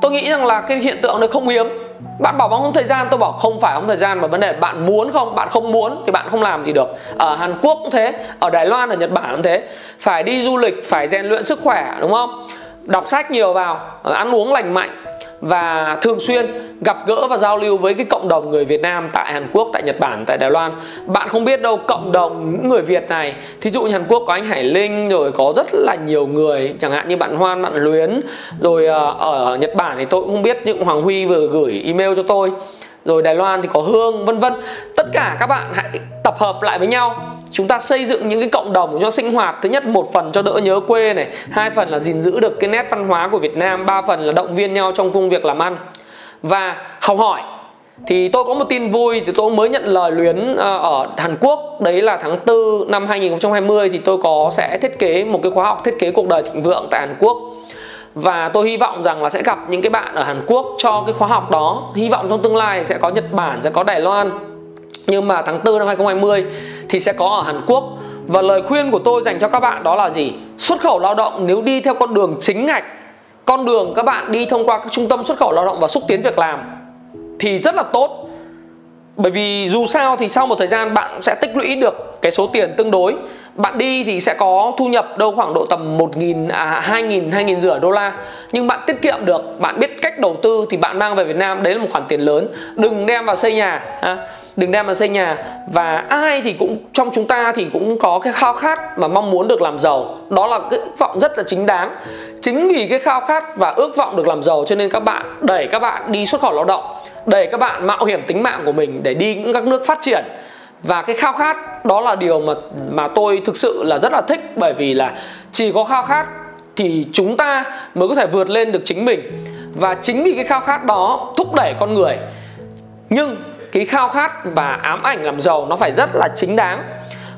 Tôi 0.00 0.12
nghĩ 0.12 0.30
rằng 0.30 0.46
là 0.46 0.60
cái 0.60 0.78
hiện 0.78 1.02
tượng 1.02 1.20
này 1.20 1.28
không 1.28 1.48
hiếm 1.48 1.85
bạn 2.18 2.38
bảo 2.38 2.48
bằng 2.48 2.62
không 2.62 2.72
thời 2.72 2.84
gian, 2.84 3.06
tôi 3.10 3.18
bảo 3.18 3.32
không 3.32 3.60
phải 3.60 3.74
không 3.74 3.86
thời 3.86 3.96
gian, 3.96 4.20
mà 4.20 4.26
vấn 4.26 4.40
đề 4.40 4.52
bạn 4.52 4.86
muốn 4.86 5.12
không? 5.12 5.34
Bạn 5.34 5.48
không 5.48 5.72
muốn 5.72 6.02
thì 6.06 6.12
bạn 6.12 6.26
không 6.30 6.42
làm 6.42 6.64
gì 6.64 6.72
được. 6.72 6.88
Ở 7.18 7.34
Hàn 7.34 7.58
Quốc 7.62 7.78
cũng 7.82 7.90
thế, 7.90 8.12
ở 8.40 8.50
Đài 8.50 8.66
Loan, 8.66 8.88
ở 8.88 8.96
Nhật 8.96 9.10
Bản 9.10 9.30
cũng 9.30 9.42
thế. 9.42 9.62
Phải 10.00 10.22
đi 10.22 10.42
du 10.44 10.56
lịch, 10.56 10.84
phải 10.84 11.08
rèn 11.08 11.26
luyện 11.26 11.44
sức 11.44 11.60
khỏe, 11.62 11.94
đúng 12.00 12.12
không? 12.12 12.46
Đọc 12.82 13.08
sách 13.08 13.30
nhiều 13.30 13.52
vào, 13.52 13.80
ăn 14.02 14.34
uống 14.34 14.52
lành 14.52 14.74
mạnh 14.74 15.05
và 15.40 15.98
thường 16.02 16.20
xuyên 16.20 16.46
gặp 16.80 16.96
gỡ 17.06 17.26
và 17.30 17.36
giao 17.36 17.58
lưu 17.58 17.76
với 17.76 17.94
cái 17.94 18.06
cộng 18.10 18.28
đồng 18.28 18.50
người 18.50 18.64
Việt 18.64 18.80
Nam 18.80 19.10
tại 19.12 19.32
Hàn 19.32 19.48
Quốc, 19.52 19.68
tại 19.72 19.82
Nhật 19.82 20.00
Bản, 20.00 20.24
tại 20.26 20.38
Đài 20.38 20.50
Loan. 20.50 20.72
Bạn 21.06 21.28
không 21.28 21.44
biết 21.44 21.62
đâu 21.62 21.80
cộng 21.88 22.12
đồng 22.12 22.52
những 22.52 22.68
người 22.68 22.82
Việt 22.82 23.08
này, 23.08 23.34
thí 23.60 23.70
dụ 23.70 23.82
như 23.82 23.92
Hàn 23.92 24.04
Quốc 24.08 24.22
có 24.26 24.32
anh 24.32 24.44
Hải 24.44 24.64
Linh 24.64 25.08
rồi 25.08 25.32
có 25.32 25.52
rất 25.56 25.66
là 25.72 25.96
nhiều 26.06 26.26
người, 26.26 26.74
chẳng 26.80 26.92
hạn 26.92 27.08
như 27.08 27.16
bạn 27.16 27.36
Hoan, 27.36 27.62
bạn 27.62 27.74
Luyến, 27.74 28.20
rồi 28.60 28.86
ờ, 28.86 29.14
ở 29.18 29.56
Nhật 29.56 29.74
Bản 29.74 29.96
thì 29.98 30.04
tôi 30.04 30.20
cũng 30.20 30.30
không 30.30 30.42
biết 30.42 30.58
những 30.64 30.84
Hoàng 30.84 31.02
Huy 31.02 31.26
vừa 31.26 31.48
gửi 31.48 31.82
email 31.86 32.16
cho 32.16 32.22
tôi. 32.22 32.52
Rồi 33.04 33.22
Đài 33.22 33.34
Loan 33.34 33.62
thì 33.62 33.68
có 33.72 33.80
Hương 33.80 34.26
vân 34.26 34.38
vân. 34.38 34.52
Tất 34.96 35.06
cả 35.12 35.36
các 35.40 35.46
bạn 35.46 35.72
hãy 35.74 35.90
tập 36.24 36.34
hợp 36.38 36.62
lại 36.62 36.78
với 36.78 36.88
nhau 36.88 37.35
chúng 37.52 37.68
ta 37.68 37.78
xây 37.78 38.04
dựng 38.04 38.28
những 38.28 38.40
cái 38.40 38.48
cộng 38.48 38.72
đồng 38.72 38.98
cho 39.00 39.10
sinh 39.10 39.32
hoạt. 39.32 39.56
Thứ 39.62 39.68
nhất, 39.68 39.86
một 39.86 40.12
phần 40.12 40.32
cho 40.32 40.42
đỡ 40.42 40.60
nhớ 40.62 40.80
quê 40.80 41.14
này. 41.14 41.26
Hai 41.50 41.70
phần 41.70 41.88
là 41.88 41.98
gìn 41.98 42.22
giữ 42.22 42.40
được 42.40 42.60
cái 42.60 42.70
nét 42.70 42.86
văn 42.90 43.08
hóa 43.08 43.28
của 43.28 43.38
Việt 43.38 43.56
Nam. 43.56 43.86
Ba 43.86 44.02
phần 44.02 44.20
là 44.20 44.32
động 44.32 44.54
viên 44.54 44.74
nhau 44.74 44.92
trong 44.92 45.12
công 45.12 45.28
việc 45.28 45.44
làm 45.44 45.58
ăn. 45.58 45.76
Và 46.42 46.76
học 47.00 47.18
hỏi. 47.18 47.40
Thì 48.06 48.28
tôi 48.28 48.44
có 48.44 48.54
một 48.54 48.64
tin 48.68 48.90
vui, 48.90 49.22
thì 49.26 49.32
tôi 49.36 49.50
mới 49.50 49.68
nhận 49.68 49.84
lời 49.84 50.12
luyến 50.12 50.56
ờ, 50.56 50.78
ở 50.78 51.08
Hàn 51.16 51.36
Quốc. 51.40 51.80
Đấy 51.80 52.02
là 52.02 52.16
tháng 52.16 52.38
4 52.46 52.90
năm 52.90 53.06
2020 53.06 53.88
thì 53.88 53.98
tôi 53.98 54.18
có, 54.22 54.50
sẽ 54.52 54.78
thiết 54.82 54.98
kế 54.98 55.24
một 55.24 55.40
cái 55.42 55.52
khóa 55.52 55.64
học 55.64 55.82
thiết 55.84 55.98
kế 55.98 56.10
cuộc 56.10 56.28
đời 56.28 56.42
thịnh 56.42 56.62
vượng 56.62 56.88
tại 56.90 57.00
Hàn 57.00 57.16
Quốc. 57.18 57.36
Và 58.14 58.48
tôi 58.48 58.68
hy 58.68 58.76
vọng 58.76 59.02
rằng 59.02 59.22
là 59.22 59.30
sẽ 59.30 59.42
gặp 59.42 59.58
những 59.68 59.82
cái 59.82 59.90
bạn 59.90 60.14
ở 60.14 60.22
Hàn 60.22 60.44
Quốc 60.46 60.66
cho 60.78 61.02
cái 61.06 61.12
khóa 61.12 61.28
học 61.28 61.50
đó. 61.50 61.92
Hy 61.94 62.08
vọng 62.08 62.26
trong 62.30 62.42
tương 62.42 62.56
lai 62.56 62.84
sẽ 62.84 62.98
có 62.98 63.08
Nhật 63.08 63.32
Bản, 63.32 63.62
sẽ 63.62 63.70
có 63.70 63.82
Đài 63.82 64.00
Loan 64.00 64.30
nhưng 65.06 65.28
mà 65.28 65.42
tháng 65.42 65.60
4 65.64 65.78
năm 65.78 65.86
2020 65.86 66.44
thì 66.88 67.00
sẽ 67.00 67.12
có 67.12 67.28
ở 67.28 67.42
Hàn 67.42 67.62
Quốc. 67.66 67.84
Và 68.26 68.42
lời 68.42 68.62
khuyên 68.62 68.90
của 68.90 68.98
tôi 68.98 69.22
dành 69.22 69.38
cho 69.38 69.48
các 69.48 69.60
bạn 69.60 69.82
đó 69.82 69.94
là 69.94 70.10
gì? 70.10 70.32
Xuất 70.58 70.80
khẩu 70.80 70.98
lao 70.98 71.14
động 71.14 71.46
nếu 71.46 71.62
đi 71.62 71.80
theo 71.80 71.94
con 71.94 72.14
đường 72.14 72.36
chính 72.40 72.66
ngạch, 72.66 72.84
con 73.44 73.64
đường 73.64 73.92
các 73.96 74.04
bạn 74.04 74.32
đi 74.32 74.46
thông 74.46 74.66
qua 74.66 74.78
các 74.78 74.92
trung 74.92 75.08
tâm 75.08 75.24
xuất 75.24 75.38
khẩu 75.38 75.52
lao 75.52 75.64
động 75.64 75.80
và 75.80 75.88
xúc 75.88 76.02
tiến 76.08 76.22
việc 76.22 76.38
làm 76.38 76.60
thì 77.38 77.58
rất 77.58 77.74
là 77.74 77.82
tốt. 77.82 78.28
Bởi 79.16 79.32
vì 79.32 79.68
dù 79.68 79.86
sao 79.86 80.16
thì 80.16 80.28
sau 80.28 80.46
một 80.46 80.54
thời 80.58 80.66
gian 80.66 80.94
bạn 80.94 81.22
sẽ 81.22 81.34
tích 81.40 81.56
lũy 81.56 81.76
được 81.76 82.18
cái 82.22 82.32
số 82.32 82.46
tiền 82.46 82.74
tương 82.76 82.90
đối. 82.90 83.14
Bạn 83.54 83.78
đi 83.78 84.04
thì 84.04 84.20
sẽ 84.20 84.34
có 84.34 84.72
thu 84.78 84.86
nhập 84.86 85.18
đâu 85.18 85.32
khoảng 85.36 85.54
độ 85.54 85.66
tầm 85.66 85.98
1.000 85.98 86.50
à 86.50 86.82
2.000 86.88 87.30
2.000 87.30 87.58
rưỡi 87.60 87.78
đô 87.80 87.90
la. 87.90 88.12
Nhưng 88.52 88.66
bạn 88.66 88.80
tiết 88.86 89.02
kiệm 89.02 89.24
được, 89.24 89.60
bạn 89.60 89.80
biết 89.80 90.02
cách 90.02 90.18
đầu 90.18 90.36
tư 90.42 90.66
thì 90.70 90.76
bạn 90.76 90.98
mang 90.98 91.14
về 91.14 91.24
Việt 91.24 91.36
Nam, 91.36 91.62
đấy 91.62 91.74
là 91.74 91.80
một 91.80 91.88
khoản 91.90 92.04
tiền 92.08 92.20
lớn. 92.20 92.48
Đừng 92.76 93.06
đem 93.06 93.26
vào 93.26 93.36
xây 93.36 93.54
nhà, 93.54 93.82
ha 94.02 94.26
đừng 94.56 94.70
đem 94.70 94.86
mà 94.86 94.94
xây 94.94 95.08
nhà. 95.08 95.38
Và 95.72 96.04
ai 96.08 96.42
thì 96.42 96.52
cũng, 96.52 96.78
trong 96.92 97.10
chúng 97.14 97.26
ta 97.26 97.52
thì 97.56 97.66
cũng 97.72 97.98
có 97.98 98.18
cái 98.18 98.32
khao 98.32 98.52
khát 98.52 98.96
và 98.96 99.08
mong 99.08 99.30
muốn 99.30 99.48
được 99.48 99.62
làm 99.62 99.78
giàu. 99.78 100.18
Đó 100.30 100.46
là 100.46 100.60
cái 100.70 100.80
ước 100.80 100.98
vọng 100.98 101.20
rất 101.20 101.38
là 101.38 101.44
chính 101.46 101.66
đáng. 101.66 101.96
Chính 102.42 102.68
vì 102.68 102.86
cái 102.90 102.98
khao 102.98 103.20
khát 103.20 103.56
và 103.56 103.70
ước 103.70 103.96
vọng 103.96 104.16
được 104.16 104.26
làm 104.26 104.42
giàu 104.42 104.64
cho 104.68 104.74
nên 104.74 104.90
các 104.90 105.00
bạn, 105.00 105.36
đẩy 105.40 105.66
các 105.66 105.78
bạn 105.78 106.12
đi 106.12 106.26
xuất 106.26 106.40
khẩu 106.40 106.52
lao 106.52 106.64
động, 106.64 106.84
đẩy 107.26 107.46
các 107.46 107.60
bạn 107.60 107.86
mạo 107.86 108.04
hiểm 108.04 108.22
tính 108.26 108.42
mạng 108.42 108.62
của 108.66 108.72
mình 108.72 109.02
để 109.02 109.14
đi 109.14 109.34
những 109.34 109.52
các 109.52 109.66
nước 109.66 109.86
phát 109.86 109.98
triển. 110.00 110.24
Và 110.82 111.02
cái 111.02 111.16
khao 111.16 111.32
khát 111.32 111.84
đó 111.84 112.00
là 112.00 112.14
điều 112.14 112.40
mà 112.40 112.52
mà 112.90 113.08
tôi 113.08 113.42
thực 113.44 113.56
sự 113.56 113.82
là 113.82 113.98
rất 113.98 114.12
là 114.12 114.20
thích 114.20 114.40
bởi 114.56 114.72
vì 114.72 114.94
là 114.94 115.12
chỉ 115.52 115.72
có 115.72 115.84
khao 115.84 116.02
khát 116.02 116.26
thì 116.76 117.06
chúng 117.12 117.36
ta 117.36 117.64
mới 117.94 118.08
có 118.08 118.14
thể 118.14 118.26
vượt 118.26 118.50
lên 118.50 118.72
được 118.72 118.82
chính 118.84 119.04
mình. 119.04 119.44
Và 119.74 119.94
chính 119.94 120.24
vì 120.24 120.32
cái 120.32 120.44
khao 120.44 120.60
khát 120.60 120.84
đó 120.84 121.32
thúc 121.36 121.54
đẩy 121.54 121.74
con 121.80 121.94
người. 121.94 122.16
Nhưng 123.10 123.36
cái 123.72 123.84
khao 123.84 124.08
khát 124.08 124.32
và 124.44 124.78
ám 124.82 125.02
ảnh 125.02 125.24
làm 125.24 125.40
giàu 125.40 125.66
nó 125.66 125.76
phải 125.76 125.92
rất 125.92 126.10
là 126.14 126.28
chính 126.36 126.56
đáng. 126.56 126.82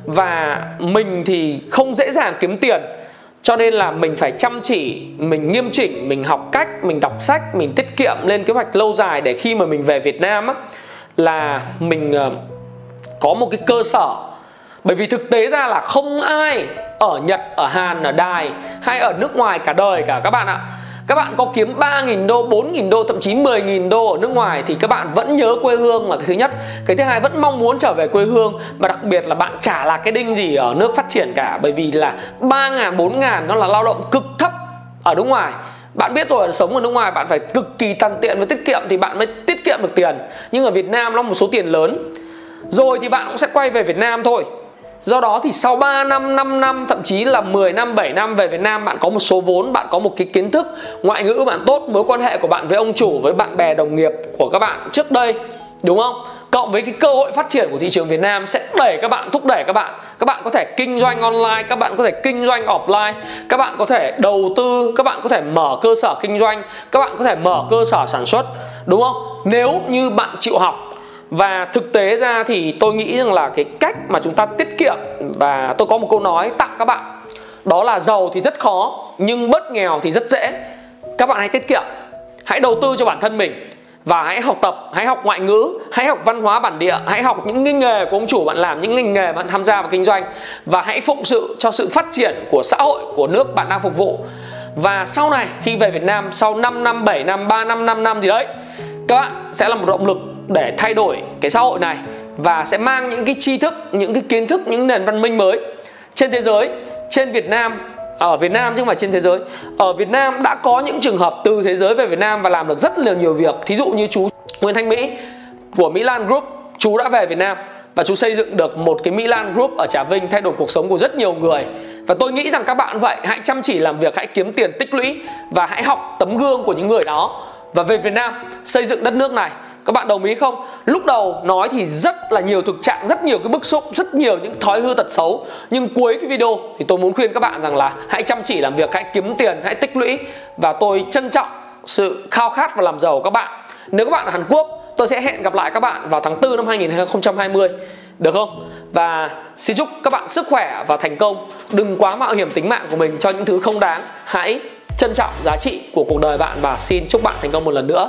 Và 0.05 0.63
mình 0.79 1.23
thì 1.27 1.61
không 1.71 1.95
dễ 1.95 2.13
dàng 2.13 2.35
kiếm 2.41 2.59
tiền, 2.59 2.83
cho 3.43 3.57
nên 3.57 3.75
là 3.75 3.91
mình 3.91 4.17
phải 4.17 4.33
chăm 4.33 4.61
chỉ, 4.63 5.07
mình 5.19 5.53
nghiêm 5.53 5.71
chỉnh, 5.73 6.09
mình 6.09 6.25
học 6.25 6.49
cách, 6.53 6.85
mình 6.85 7.01
đọc 7.01 7.13
sách, 7.21 7.55
mình 7.55 7.73
tiết 7.77 7.97
kiệm 7.97 8.17
lên 8.25 8.45
kế 8.45 8.53
hoạch 8.53 8.77
lâu 8.77 8.95
dài 8.95 9.21
để 9.21 9.35
khi 9.35 9.55
mà 9.55 9.67
mình 9.67 9.83
về 9.83 9.99
việt 9.99 10.21
nam 10.21 10.47
á, 10.47 10.55
là 11.17 11.63
mình 11.81 12.13
ờ, 12.13 12.31
có 13.21 13.35
một 13.35 13.49
cái 13.51 13.61
cơ 13.67 13.83
sở. 13.85 14.17
Bởi 14.85 14.97
vì 14.97 15.07
thực 15.07 15.31
tế 15.31 15.51
ra 15.51 15.67
là 15.67 15.81
không 15.81 16.21
ai 16.21 16.67
ở 16.99 17.21
nhật, 17.25 17.41
ở 17.57 17.67
hàn, 17.67 18.03
ở 18.03 18.13
đài 18.13 18.51
hay 18.83 18.99
ở 18.99 19.13
nước 19.21 19.37
ngoài 19.37 19.59
cả 19.59 19.73
đời 19.73 20.03
cả 20.07 20.21
các 20.25 20.31
bạn 20.31 20.47
ạ 20.47 20.61
các 21.09 21.15
bạn 21.15 21.35
có 21.37 21.47
kiếm 21.55 21.75
3.000 21.79 22.27
đô, 22.27 22.49
4.000 22.49 22.91
đô, 22.91 23.05
thậm 23.05 23.21
chí 23.21 23.35
10.000 23.35 23.89
đô 23.89 24.13
ở 24.13 24.19
nước 24.19 24.31
ngoài 24.31 24.63
thì 24.67 24.75
các 24.81 24.91
bạn 24.91 25.11
vẫn 25.15 25.37
nhớ 25.37 25.57
quê 25.63 25.77
hương 25.77 26.11
là 26.11 26.17
cái 26.17 26.27
thứ 26.27 26.35
nhất. 26.35 26.51
Cái 26.87 26.97
thứ 26.97 27.05
hai 27.05 27.21
vẫn 27.21 27.41
mong 27.41 27.59
muốn 27.59 27.79
trở 27.79 27.95
về 27.97 28.09
quê 28.09 28.25
hương 28.25 28.59
và 28.79 28.89
đặc 28.89 29.05
biệt 29.05 29.27
là 29.27 29.35
bạn 29.35 29.57
chả 29.61 29.85
là 29.85 29.97
cái 29.97 30.13
đinh 30.13 30.37
gì 30.37 30.55
ở 30.55 30.75
nước 30.77 30.97
phát 30.97 31.09
triển 31.09 31.33
cả 31.37 31.59
bởi 31.63 31.73
vì 31.73 31.93
là 31.93 32.15
3.000, 32.41 32.97
4.000 32.97 33.47
nó 33.47 33.55
là 33.55 33.67
lao 33.67 33.85
động 33.85 34.05
cực 34.11 34.25
thấp 34.39 34.53
ở 35.05 35.15
nước 35.15 35.27
ngoài. 35.27 35.53
Bạn 35.95 36.15
biết 36.15 36.29
rồi 36.29 36.53
sống 36.53 36.75
ở 36.75 36.81
nước 36.81 36.91
ngoài 36.91 37.11
bạn 37.11 37.29
phải 37.29 37.39
cực 37.39 37.79
kỳ 37.79 37.95
tàn 37.95 38.19
tiện 38.21 38.41
và 38.41 38.47
tiết 38.47 38.65
kiệm 38.67 38.81
thì 38.89 38.97
bạn 38.97 39.19
mới 39.19 39.27
tiết 39.27 39.65
kiệm 39.65 39.79
được 39.83 39.95
tiền. 39.95 40.19
Nhưng 40.53 40.65
ở 40.65 40.71
Việt 40.71 40.89
Nam 40.89 41.17
nó 41.17 41.23
một 41.23 41.35
số 41.35 41.47
tiền 41.53 41.67
lớn. 41.67 42.13
Rồi 42.69 42.99
thì 43.03 43.09
bạn 43.09 43.27
cũng 43.29 43.39
sẽ 43.39 43.47
quay 43.53 43.71
về 43.71 43.83
Việt 43.83 43.97
Nam 43.97 44.23
thôi. 44.23 44.45
Do 45.05 45.21
đó 45.21 45.41
thì 45.45 45.53
sau 45.53 45.77
3 45.77 46.05
năm, 46.05 46.37
5 46.37 46.61
năm, 46.61 46.87
thậm 46.89 47.03
chí 47.05 47.25
là 47.25 47.41
10 47.41 47.73
năm, 47.73 47.95
7 47.95 48.13
năm 48.13 48.35
về 48.35 48.49
Việt 48.49 48.61
Nam 48.61 48.85
bạn 48.85 48.99
có 49.01 49.09
một 49.09 49.21
số 49.21 49.41
vốn, 49.41 49.73
bạn 49.73 49.87
có 49.91 49.99
một 49.99 50.15
cái 50.17 50.27
kiến 50.33 50.51
thức, 50.51 50.67
ngoại 51.03 51.23
ngữ 51.25 51.45
bạn 51.47 51.61
tốt, 51.67 51.83
mối 51.89 52.05
quan 52.07 52.21
hệ 52.21 52.39
của 52.39 52.49
bạn 52.49 52.69
với 52.69 52.79
ông 52.79 52.93
chủ, 52.95 53.21
với 53.23 53.33
bạn 53.33 53.57
bè 53.57 53.75
đồng 53.75 53.95
nghiệp 53.95 54.13
của 54.39 54.49
các 54.49 54.59
bạn 54.59 54.89
trước 54.93 55.11
đây, 55.11 55.35
đúng 55.83 55.99
không? 55.99 56.15
Cộng 56.51 56.73
với 56.73 56.83
cái 56.83 56.95
cơ 57.01 57.15
hội 57.15 57.33
phát 57.33 57.49
triển 57.49 57.69
của 57.71 57.79
thị 57.79 57.91
trường 57.91 58.09
Việt 58.09 58.21
Nam 58.21 58.47
sẽ 58.47 58.61
đẩy 58.77 58.99
các 59.03 59.09
bạn, 59.09 59.29
thúc 59.33 59.45
đẩy 59.45 59.65
các 59.67 59.73
bạn. 59.73 59.95
Các 60.19 60.25
bạn 60.27 60.41
có 60.45 60.51
thể 60.51 60.65
kinh 60.77 61.01
doanh 61.01 61.21
online, 61.21 61.63
các 61.69 61.77
bạn 61.77 61.95
có 61.97 62.05
thể 62.05 62.11
kinh 62.11 62.47
doanh 62.47 62.67
offline, 62.67 63.13
các 63.49 63.57
bạn 63.57 63.77
có 63.79 63.87
thể 63.87 64.13
đầu 64.19 64.53
tư, 64.57 64.93
các 64.97 65.03
bạn 65.03 65.21
có 65.23 65.29
thể 65.29 65.41
mở 65.41 65.79
cơ 65.83 65.95
sở 66.03 66.15
kinh 66.21 66.39
doanh, 66.39 66.63
các 66.93 66.99
bạn 66.99 67.15
có 67.19 67.25
thể 67.25 67.37
mở 67.37 67.65
cơ 67.71 67.77
sở 67.91 68.05
sản 68.09 68.27
xuất, 68.27 68.47
đúng 68.87 69.03
không? 69.03 69.17
Nếu 69.45 69.81
như 69.89 70.11
bạn 70.11 70.37
chịu 70.41 70.59
học 70.59 70.88
và 71.31 71.69
thực 71.73 71.93
tế 71.93 72.17
ra 72.17 72.45
thì 72.47 72.73
tôi 72.73 72.95
nghĩ 72.95 73.19
rằng 73.19 73.33
là 73.33 73.49
cái 73.49 73.65
cách 73.65 73.97
mà 74.09 74.19
chúng 74.19 74.35
ta 74.35 74.47
tiết 74.47 74.79
kiệm, 74.79 74.97
và 75.39 75.75
tôi 75.79 75.89
có 75.91 75.99
một 75.99 76.07
câu 76.11 76.21
nói 76.21 76.51
tặng 76.59 76.75
các 76.79 76.85
bạn, 76.85 77.21
đó 77.65 77.83
là 77.83 78.01
giàu 78.01 78.31
thì 78.35 78.41
rất 78.41 78.59
khó, 78.59 79.05
nhưng 79.19 79.51
bớt 79.51 79.73
nghèo 79.73 80.01
thì 80.03 80.13
rất 80.13 80.31
dễ. 80.31 80.53
Các 81.19 81.27
bạn 81.29 81.39
hãy 81.39 81.49
tiết 81.49 81.69
kiệm, 81.69 81.83
hãy 82.45 82.61
đầu 82.61 82.79
tư 82.83 82.95
cho 82.99 83.05
bản 83.05 83.19
thân 83.21 83.39
mình, 83.39 83.71
và 84.05 84.23
hãy 84.23 84.41
học 84.41 84.59
tập, 84.63 84.91
hãy 84.93 85.07
học 85.07 85.21
ngoại 85.25 85.41
ngữ, 85.41 85.79
hãy 85.93 86.07
học 86.07 86.19
văn 86.25 86.43
hóa 86.43 86.61
bản 86.61 86.79
địa, 86.79 86.97
hãy 87.07 87.23
học 87.23 87.47
những 87.47 87.65
cái 87.65 87.75
nghề 87.75 88.05
của 88.05 88.17
ông 88.17 88.27
chủ 88.27 88.45
bạn 88.45 88.57
làm, 88.57 88.81
những 88.81 88.97
ngành 88.97 89.13
nghề 89.13 89.33
bạn 89.33 89.49
tham 89.49 89.65
gia 89.65 89.83
vào 89.83 89.91
kinh 89.91 90.05
doanh, 90.05 90.25
và 90.67 90.83
hãy 90.83 91.01
phụng 91.01 91.25
sự 91.25 91.57
cho 91.59 91.71
sự 91.71 91.89
phát 91.95 92.07
triển 92.13 92.35
của 92.51 92.63
xã 92.63 92.77
hội, 92.77 93.03
của 93.17 93.27
nước 93.27 93.55
bạn 93.55 93.67
đang 93.69 93.81
phục 93.81 93.97
vụ. 93.97 94.19
Và 94.77 95.07
sau 95.07 95.31
này, 95.31 95.47
khi 95.63 95.77
về 95.77 95.91
Việt 95.91 96.03
Nam, 96.03 96.29
sau 96.33 96.55
5 96.55 96.85
năm 96.85 97.05
7 97.05 97.25
năm 97.25 97.49
3 97.49 97.65
năm 97.65 97.87
5 97.87 98.03
năm 98.03 98.23
gì 98.23 98.29
đấy, 98.29 98.47
các 99.09 99.21
bạn 99.21 99.51
sẽ 99.53 99.69
là 99.69 99.75
một 99.75 99.87
động 99.87 100.07
lực 100.07 100.19
để 100.49 100.73
thay 100.79 100.95
đổi 100.95 101.23
cái 101.41 101.51
xã 101.51 101.61
hội 101.61 101.79
này 101.79 101.97
và 102.37 102.65
sẽ 102.65 102.79
mang 102.79 103.09
những 103.09 103.25
cái 103.25 103.35
tri 103.39 103.59
thức, 103.59 103.75
những 103.93 104.15
cái 104.15 104.23
kiến 104.29 104.47
thức, 104.47 104.61
những 104.67 104.87
nền 104.87 105.05
văn 105.05 105.23
minh 105.23 105.39
mới 105.39 105.61
trên 106.15 106.31
thế 106.31 106.43
giới, 106.43 106.69
trên 107.11 107.33
Việt 107.33 107.49
Nam, 107.49 107.81
ở 108.19 108.37
Việt 108.37 108.53
Nam 108.53 108.75
chứ 108.75 108.81
không 108.81 108.87
phải 108.87 108.97
trên 108.97 109.13
thế 109.13 109.21
giới. 109.21 109.39
Ở 109.79 109.93
Việt 109.93 110.09
Nam 110.09 110.43
đã 110.43 110.55
có 110.55 110.81
những 110.81 111.01
trường 111.01 111.19
hợp 111.19 111.35
từ 111.45 111.63
thế 111.65 111.77
giới 111.77 111.95
về 111.95 112.07
Việt 112.07 112.19
Nam 112.19 112.43
và 112.43 112.51
làm 112.51 112.69
được 112.69 112.79
rất 112.79 112.99
là 112.99 113.13
nhiều 113.13 113.35
việc. 113.35 113.55
Thí 113.67 113.77
dụ 113.77 113.87
như 113.87 114.07
chú 114.07 114.29
Nguyễn 114.61 114.75
Thanh 114.75 114.89
Mỹ 114.89 115.11
của 115.77 115.91
Milan 115.91 116.27
Group, 116.27 116.45
chú 116.79 116.99
đã 116.99 117.09
về 117.09 117.27
Việt 117.27 117.39
Nam 117.39 117.57
và 117.95 118.05
chú 118.05 118.15
xây 118.15 118.35
dựng 118.35 118.57
được 118.57 118.79
một 118.79 119.01
cái 119.05 119.13
Milan 119.13 119.55
Group 119.55 119.77
ở 119.77 119.87
Trà 119.87 120.05
Vinh 120.05 120.29
thay 120.31 120.41
đổi 120.41 120.53
cuộc 120.59 120.71
sống 120.71 120.89
của 120.89 120.99
rất 120.99 121.17
nhiều 121.17 121.33
người. 121.33 121.65
Và 122.07 122.15
tôi 122.21 122.33
nghĩ 122.33 122.51
rằng 122.51 122.65
các 122.67 122.75
bạn 122.75 122.99
vậy, 122.99 123.17
hãy 123.25 123.41
chăm 123.45 123.63
chỉ 123.63 123.79
làm 123.79 123.99
việc, 123.99 124.17
hãy 124.17 124.27
kiếm 124.27 124.53
tiền 124.53 124.71
tích 124.79 124.95
lũy 124.95 125.17
và 125.51 125.67
hãy 125.67 125.83
học 125.83 126.17
tấm 126.19 126.37
gương 126.37 126.63
của 126.63 126.73
những 126.73 126.89
người 126.89 127.03
đó. 127.07 127.47
Và 127.75 127.83
về 127.83 127.97
Việt 127.97 128.13
Nam, 128.13 128.35
xây 128.65 128.87
dựng 128.87 129.05
đất 129.05 129.15
nước 129.15 129.33
này 129.33 129.51
các 129.89 129.93
bạn 129.93 130.09
đồng 130.09 130.25
ý 130.25 130.35
không? 130.35 130.67
Lúc 130.85 131.05
đầu 131.05 131.41
nói 131.45 131.69
thì 131.69 131.87
rất 131.87 132.17
là 132.31 132.41
nhiều 132.41 132.63
thực 132.63 132.77
trạng, 132.83 133.09
rất 133.09 133.25
nhiều 133.25 133.39
cái 133.39 133.49
bức 133.49 133.65
xúc, 133.65 133.85
rất 133.97 134.15
nhiều 134.15 134.39
những 134.43 134.61
thói 134.61 134.81
hư 134.81 134.95
tật 134.95 135.07
xấu. 135.11 135.47
Nhưng 135.71 135.89
cuối 135.95 136.19
cái 136.21 136.31
video 136.31 136.59
thì 136.79 136.85
tôi 136.89 136.99
muốn 136.99 137.15
khuyên 137.15 137.33
các 137.33 137.41
bạn 137.41 137.63
rằng 137.63 137.77
là 137.77 137.97
hãy 138.09 138.23
chăm 138.23 138.39
chỉ 138.45 138.61
làm 138.61 138.77
việc, 138.77 138.91
hãy 138.93 139.05
kiếm 139.13 139.35
tiền, 139.39 139.61
hãy 139.65 139.75
tích 139.75 139.97
lũy. 139.97 140.19
Và 140.57 140.73
tôi 140.73 141.07
trân 141.11 141.31
trọng 141.31 141.49
sự 141.87 142.27
khao 142.31 142.51
khát 142.51 142.77
và 142.77 142.83
làm 142.83 143.01
giàu 143.01 143.13
của 143.13 143.23
các 143.23 143.31
bạn. 143.31 143.49
Nếu 143.87 144.07
các 144.07 144.11
bạn 144.11 144.25
ở 144.25 144.31
Hàn 144.31 144.45
Quốc, 144.49 144.95
tôi 144.97 145.09
sẽ 145.09 145.21
hẹn 145.21 145.43
gặp 145.43 145.55
lại 145.55 145.71
các 145.75 145.81
bạn 145.81 146.11
vào 146.11 146.21
tháng 146.21 146.41
4 146.41 146.57
năm 146.57 146.67
2020 146.67 147.69
được 148.19 148.33
không? 148.33 148.71
Và 148.93 149.31
xin 149.57 149.77
chúc 149.77 149.89
các 150.03 150.13
bạn 150.13 150.29
sức 150.29 150.47
khỏe 150.51 150.85
và 150.89 150.97
thành 150.97 151.17
công. 151.17 151.51
Đừng 151.73 151.97
quá 151.99 152.17
mạo 152.17 152.35
hiểm 152.35 152.51
tính 152.51 152.69
mạng 152.69 152.87
của 152.91 152.97
mình 152.97 153.17
cho 153.21 153.31
những 153.31 153.45
thứ 153.45 153.61
không 153.61 153.81
đáng. 153.81 154.01
Hãy 154.25 154.61
trân 154.99 155.15
trọng 155.15 155.31
giá 155.45 155.57
trị 155.57 155.81
của 155.95 156.05
cuộc 156.09 156.21
đời 156.21 156.39
bạn 156.39 156.59
và 156.61 156.77
xin 156.77 157.05
chúc 157.09 157.23
bạn 157.23 157.35
thành 157.41 157.51
công 157.51 157.65
một 157.65 157.75
lần 157.75 157.87
nữa. 157.87 158.09